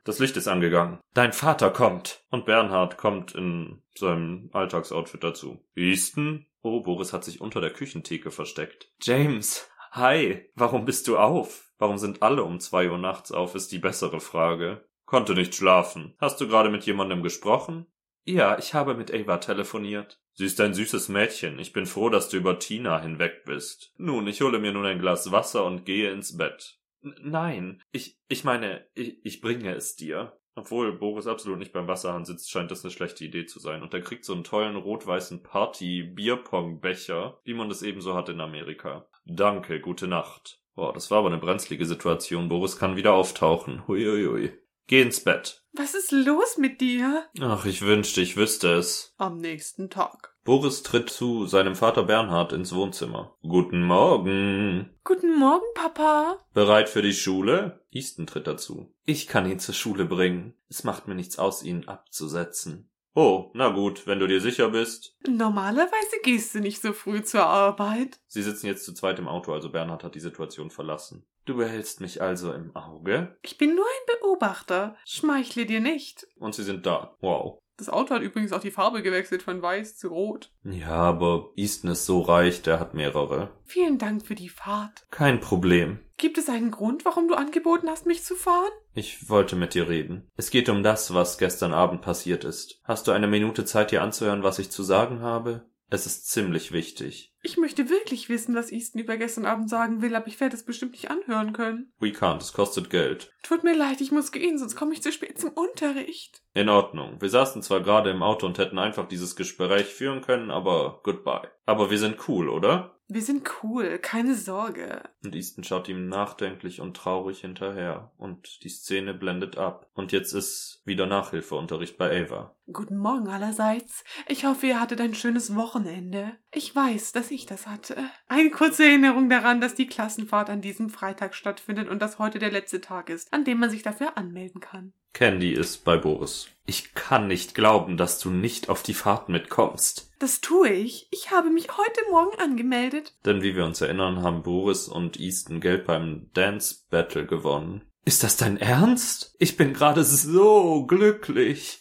[0.05, 1.01] Das Licht ist angegangen.
[1.13, 2.23] Dein Vater kommt.
[2.29, 5.61] Und Bernhard kommt in seinem Alltagsoutfit dazu.
[5.75, 6.45] Easton?
[6.61, 8.93] Oh, Boris hat sich unter der Küchentheke versteckt.
[9.01, 10.49] James, hi.
[10.55, 11.69] Warum bist du auf?
[11.77, 14.87] Warum sind alle um zwei Uhr nachts auf, ist die bessere Frage.
[15.03, 16.15] Konnte nicht schlafen.
[16.17, 17.87] Hast du gerade mit jemandem gesprochen?
[18.25, 20.19] Ja, ich habe mit Ava telefoniert.
[20.33, 21.59] Sie ist ein süßes Mädchen.
[21.59, 23.93] Ich bin froh, dass du über Tina hinweg bist.
[23.97, 26.79] Nun, ich hole mir nun ein Glas Wasser und gehe ins Bett.
[27.03, 30.37] N nein, ich, ich meine, ich, ich bringe es dir.
[30.53, 33.81] Obwohl Boris absolut nicht beim Wasserhahn sitzt, scheint das eine schlechte Idee zu sein.
[33.81, 39.07] Und er kriegt so einen tollen rot-weißen Party-Bierpong-Becher, wie man das ebenso hat in Amerika.
[39.25, 40.61] Danke, gute Nacht.
[40.75, 42.49] Boah, das war aber eine brenzlige Situation.
[42.49, 43.87] Boris kann wieder auftauchen.
[43.87, 44.51] Huiuiui.
[44.91, 45.63] Geh ins Bett.
[45.71, 47.23] Was ist los mit dir?
[47.39, 49.13] Ach, ich wünschte, ich wüsste es.
[49.17, 50.35] Am nächsten Tag.
[50.43, 53.37] Boris tritt zu seinem Vater Bernhard ins Wohnzimmer.
[53.41, 54.89] Guten Morgen.
[55.05, 56.39] Guten Morgen, Papa.
[56.53, 57.79] Bereit für die Schule?
[57.89, 58.93] Easton tritt dazu.
[59.05, 60.55] Ich kann ihn zur Schule bringen.
[60.67, 62.89] Es macht mir nichts aus, ihn abzusetzen.
[63.13, 65.17] Oh, na gut, wenn du dir sicher bist.
[65.27, 68.19] Normalerweise gehst du nicht so früh zur Arbeit.
[68.27, 71.25] Sie sitzen jetzt zu zweit im Auto, also Bernhard hat die Situation verlassen.
[71.45, 73.37] Du behältst mich also im Auge?
[73.41, 74.95] Ich bin nur ein Beobachter.
[75.05, 76.27] Schmeichle dir nicht.
[76.37, 77.15] Und sie sind da.
[77.19, 77.59] Wow.
[77.81, 80.51] Das Auto hat übrigens auch die Farbe gewechselt von weiß zu rot.
[80.63, 83.49] Ja, aber Easton ist so reich, der hat mehrere.
[83.65, 85.07] Vielen Dank für die Fahrt.
[85.09, 85.97] Kein Problem.
[86.17, 88.69] Gibt es einen Grund, warum du angeboten hast, mich zu fahren?
[88.93, 90.29] Ich wollte mit dir reden.
[90.35, 92.79] Es geht um das, was gestern Abend passiert ist.
[92.83, 95.65] Hast du eine Minute Zeit, dir anzuhören, was ich zu sagen habe?
[95.89, 97.30] Es ist ziemlich wichtig.
[97.43, 100.63] Ich möchte wirklich wissen, was Easton über gestern Abend sagen will, aber ich werde es
[100.63, 101.91] bestimmt nicht anhören können.
[101.99, 103.31] We can't, es kostet Geld.
[103.41, 106.43] Tut mir leid, ich muss gehen, sonst komme ich zu spät zum Unterricht.
[106.53, 107.19] In Ordnung.
[107.19, 111.49] Wir saßen zwar gerade im Auto und hätten einfach dieses Gespräch führen können, aber goodbye.
[111.65, 112.97] Aber wir sind cool, oder?
[113.13, 115.01] Wir sind cool, keine Sorge.
[115.21, 118.13] Und Easton schaut ihm nachdenklich und traurig hinterher.
[118.17, 119.89] Und die Szene blendet ab.
[119.93, 122.55] Und jetzt ist wieder Nachhilfeunterricht bei Ava.
[122.71, 124.05] Guten Morgen allerseits.
[124.29, 126.37] Ich hoffe, ihr hattet ein schönes Wochenende.
[126.53, 127.97] Ich weiß, dass ich das hatte.
[128.27, 132.51] Eine kurze Erinnerung daran, dass die Klassenfahrt an diesem Freitag stattfindet und dass heute der
[132.51, 134.93] letzte Tag ist, an dem man sich dafür anmelden kann.
[135.13, 136.47] Candy ist bei Boris.
[136.65, 140.11] Ich kann nicht glauben, dass du nicht auf die Fahrt mitkommst.
[140.19, 141.07] Das tue ich.
[141.11, 143.13] Ich habe mich heute Morgen angemeldet.
[143.25, 147.81] Denn wie wir uns erinnern, haben Boris und Easton Geld beim Dance Battle gewonnen.
[148.05, 149.35] Ist das dein Ernst?
[149.37, 151.80] Ich bin gerade so glücklich.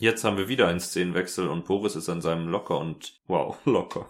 [0.00, 4.08] Jetzt haben wir wieder einen Szenenwechsel und Boris ist an seinem Locker und wow, locker.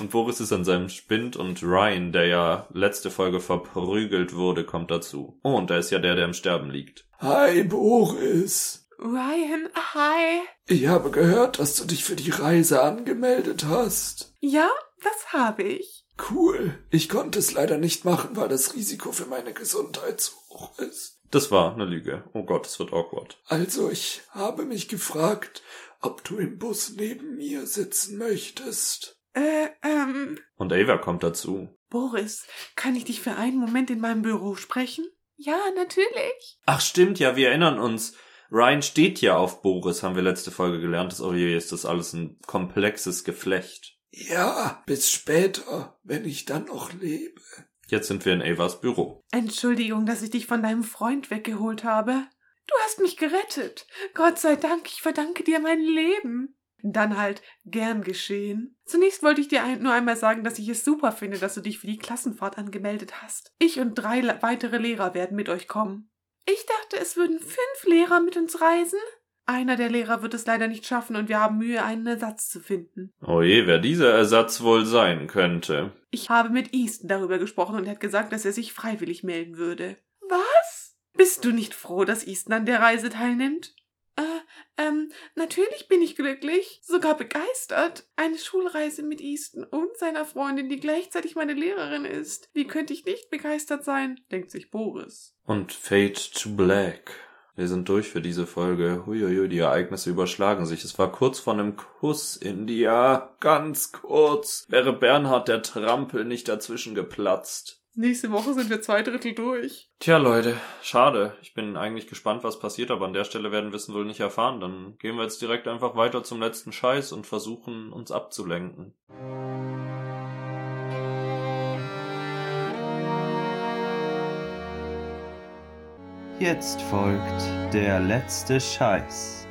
[0.00, 4.90] und Boris ist an seinem Spind und Ryan, der ja letzte Folge verprügelt wurde, kommt
[4.90, 5.38] dazu.
[5.42, 7.06] Oh, und da ist ja der, der im Sterben liegt.
[7.18, 8.88] Hi, Boris.
[8.98, 10.40] Ryan, hi.
[10.68, 14.32] Ich habe gehört, dass du dich für die Reise angemeldet hast.
[14.40, 14.70] Ja,
[15.02, 16.06] das habe ich.
[16.30, 16.78] Cool.
[16.90, 21.13] Ich konnte es leider nicht machen, weil das Risiko für meine Gesundheit zu hoch ist.
[21.34, 22.22] Das war eine Lüge.
[22.32, 23.40] Oh Gott, es wird awkward.
[23.46, 25.64] Also, ich habe mich gefragt,
[26.00, 29.18] ob du im Bus neben mir sitzen möchtest.
[29.32, 30.38] Äh, ähm.
[30.54, 31.76] Und Ava kommt dazu.
[31.90, 35.06] Boris, kann ich dich für einen Moment in meinem Büro sprechen?
[35.34, 36.60] Ja, natürlich.
[36.66, 38.16] Ach stimmt, ja, wir erinnern uns.
[38.52, 41.10] Ryan steht ja auf Boris, haben wir letzte Folge gelernt.
[41.10, 43.98] Das, oh je, ist das alles ein komplexes Geflecht.
[44.12, 47.40] Ja, bis später, wenn ich dann noch lebe.
[47.88, 49.22] Jetzt sind wir in Avas Büro.
[49.30, 52.26] Entschuldigung, dass ich dich von deinem Freund weggeholt habe.
[52.66, 53.86] Du hast mich gerettet.
[54.14, 56.56] Gott sei Dank, ich verdanke dir mein Leben.
[56.82, 58.76] Dann halt gern geschehen.
[58.84, 61.78] Zunächst wollte ich dir nur einmal sagen, dass ich es super finde, dass du dich
[61.78, 63.54] für die Klassenfahrt angemeldet hast.
[63.58, 66.10] Ich und drei weitere Lehrer werden mit euch kommen.
[66.46, 68.98] Ich dachte, es würden fünf Lehrer mit uns reisen.
[69.46, 72.60] Einer der Lehrer wird es leider nicht schaffen und wir haben Mühe, einen Ersatz zu
[72.60, 73.12] finden.
[73.20, 75.92] Oh je, wer dieser Ersatz wohl sein könnte.
[76.10, 79.58] Ich habe mit Easton darüber gesprochen und er hat gesagt, dass er sich freiwillig melden
[79.58, 79.96] würde.
[80.28, 80.96] Was?
[81.12, 83.74] Bist du nicht froh, dass Easton an der Reise teilnimmt?
[84.16, 84.22] Äh,
[84.82, 88.06] ähm, natürlich bin ich glücklich, sogar begeistert.
[88.16, 92.48] Eine Schulreise mit Easton und seiner Freundin, die gleichzeitig meine Lehrerin ist.
[92.54, 94.20] Wie könnte ich nicht begeistert sein?
[94.30, 95.36] denkt sich Boris.
[95.44, 97.12] Und Fade to Black.
[97.56, 99.04] Wir sind durch für diese Folge.
[99.06, 100.84] Huiuiui, die Ereignisse überschlagen sich.
[100.84, 103.30] Es war kurz vor einem Kuss, India.
[103.38, 104.66] Ganz kurz.
[104.68, 107.80] Wäre Bernhard der Trampel nicht dazwischen geplatzt.
[107.96, 109.88] Nächste Woche sind wir zwei Drittel durch.
[110.00, 111.36] Tja, Leute, schade.
[111.42, 114.18] Ich bin eigentlich gespannt, was passiert, aber an der Stelle werden wir es wohl nicht
[114.18, 114.58] erfahren.
[114.58, 118.94] Dann gehen wir jetzt direkt einfach weiter zum letzten Scheiß und versuchen, uns abzulenken.
[126.40, 129.46] Jetzt folgt der letzte Scheiß.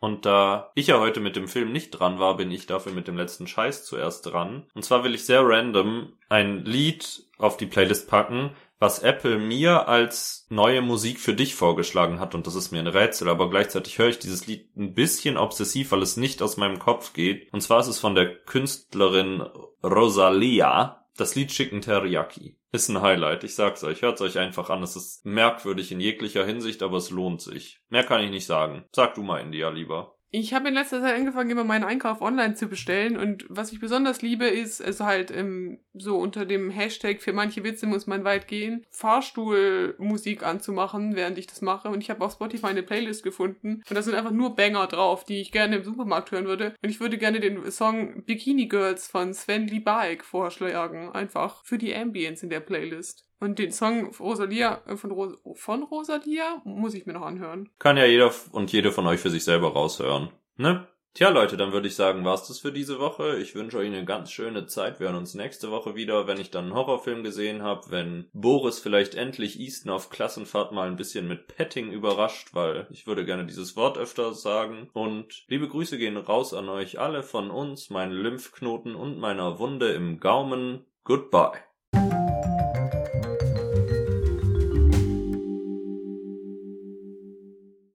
[0.00, 3.06] Und da ich ja heute mit dem Film nicht dran war, bin ich dafür mit
[3.06, 4.66] dem letzten Scheiß zuerst dran.
[4.72, 9.88] Und zwar will ich sehr random ein Lied auf die Playlist packen, was Apple mir
[9.88, 12.34] als neue Musik für dich vorgeschlagen hat.
[12.34, 15.92] Und das ist mir ein Rätsel, aber gleichzeitig höre ich dieses Lied ein bisschen obsessiv,
[15.92, 17.52] weil es nicht aus meinem Kopf geht.
[17.52, 19.42] Und zwar ist es von der Künstlerin
[19.84, 21.04] Rosalia.
[21.18, 23.44] Das Lied Chicken Teriyaki ist ein Highlight.
[23.44, 24.82] Ich sag's euch, hört's euch einfach an.
[24.82, 27.80] Es ist merkwürdig in jeglicher Hinsicht, aber es lohnt sich.
[27.90, 28.84] Mehr kann ich nicht sagen.
[28.92, 30.11] Sag du mal, India, lieber.
[30.34, 33.80] Ich habe in letzter Zeit angefangen, immer meinen Einkauf online zu bestellen und was ich
[33.80, 38.24] besonders liebe, ist also halt ähm, so unter dem Hashtag für manche Witze muss man
[38.24, 43.22] weit gehen, Fahrstuhlmusik anzumachen, während ich das mache und ich habe auf Spotify eine Playlist
[43.22, 46.74] gefunden und da sind einfach nur Banger drauf, die ich gerne im Supermarkt hören würde
[46.82, 51.94] und ich würde gerne den Song Bikini Girls von Sven Liebeig vorschlagen, einfach für die
[51.94, 53.26] Ambience in der Playlist.
[53.42, 57.70] Und den Song Rosalia, äh, von, Ros von Rosalia muss ich mir noch anhören.
[57.80, 60.30] Kann ja jeder und jede von euch für sich selber raushören.
[60.56, 60.86] Ne?
[61.14, 63.38] Tja, Leute, dann würde ich sagen, war's das für diese Woche.
[63.38, 65.00] Ich wünsche euch eine ganz schöne Zeit.
[65.00, 68.78] Wir hören uns nächste Woche wieder, wenn ich dann einen Horrorfilm gesehen habe, wenn Boris
[68.78, 73.44] vielleicht endlich Easton auf Klassenfahrt mal ein bisschen mit Petting überrascht, weil ich würde gerne
[73.44, 74.88] dieses Wort öfter sagen.
[74.92, 79.90] Und liebe Grüße gehen raus an euch alle von uns, meinen Lymphknoten und meiner Wunde
[79.90, 80.86] im Gaumen.
[81.02, 81.58] Goodbye.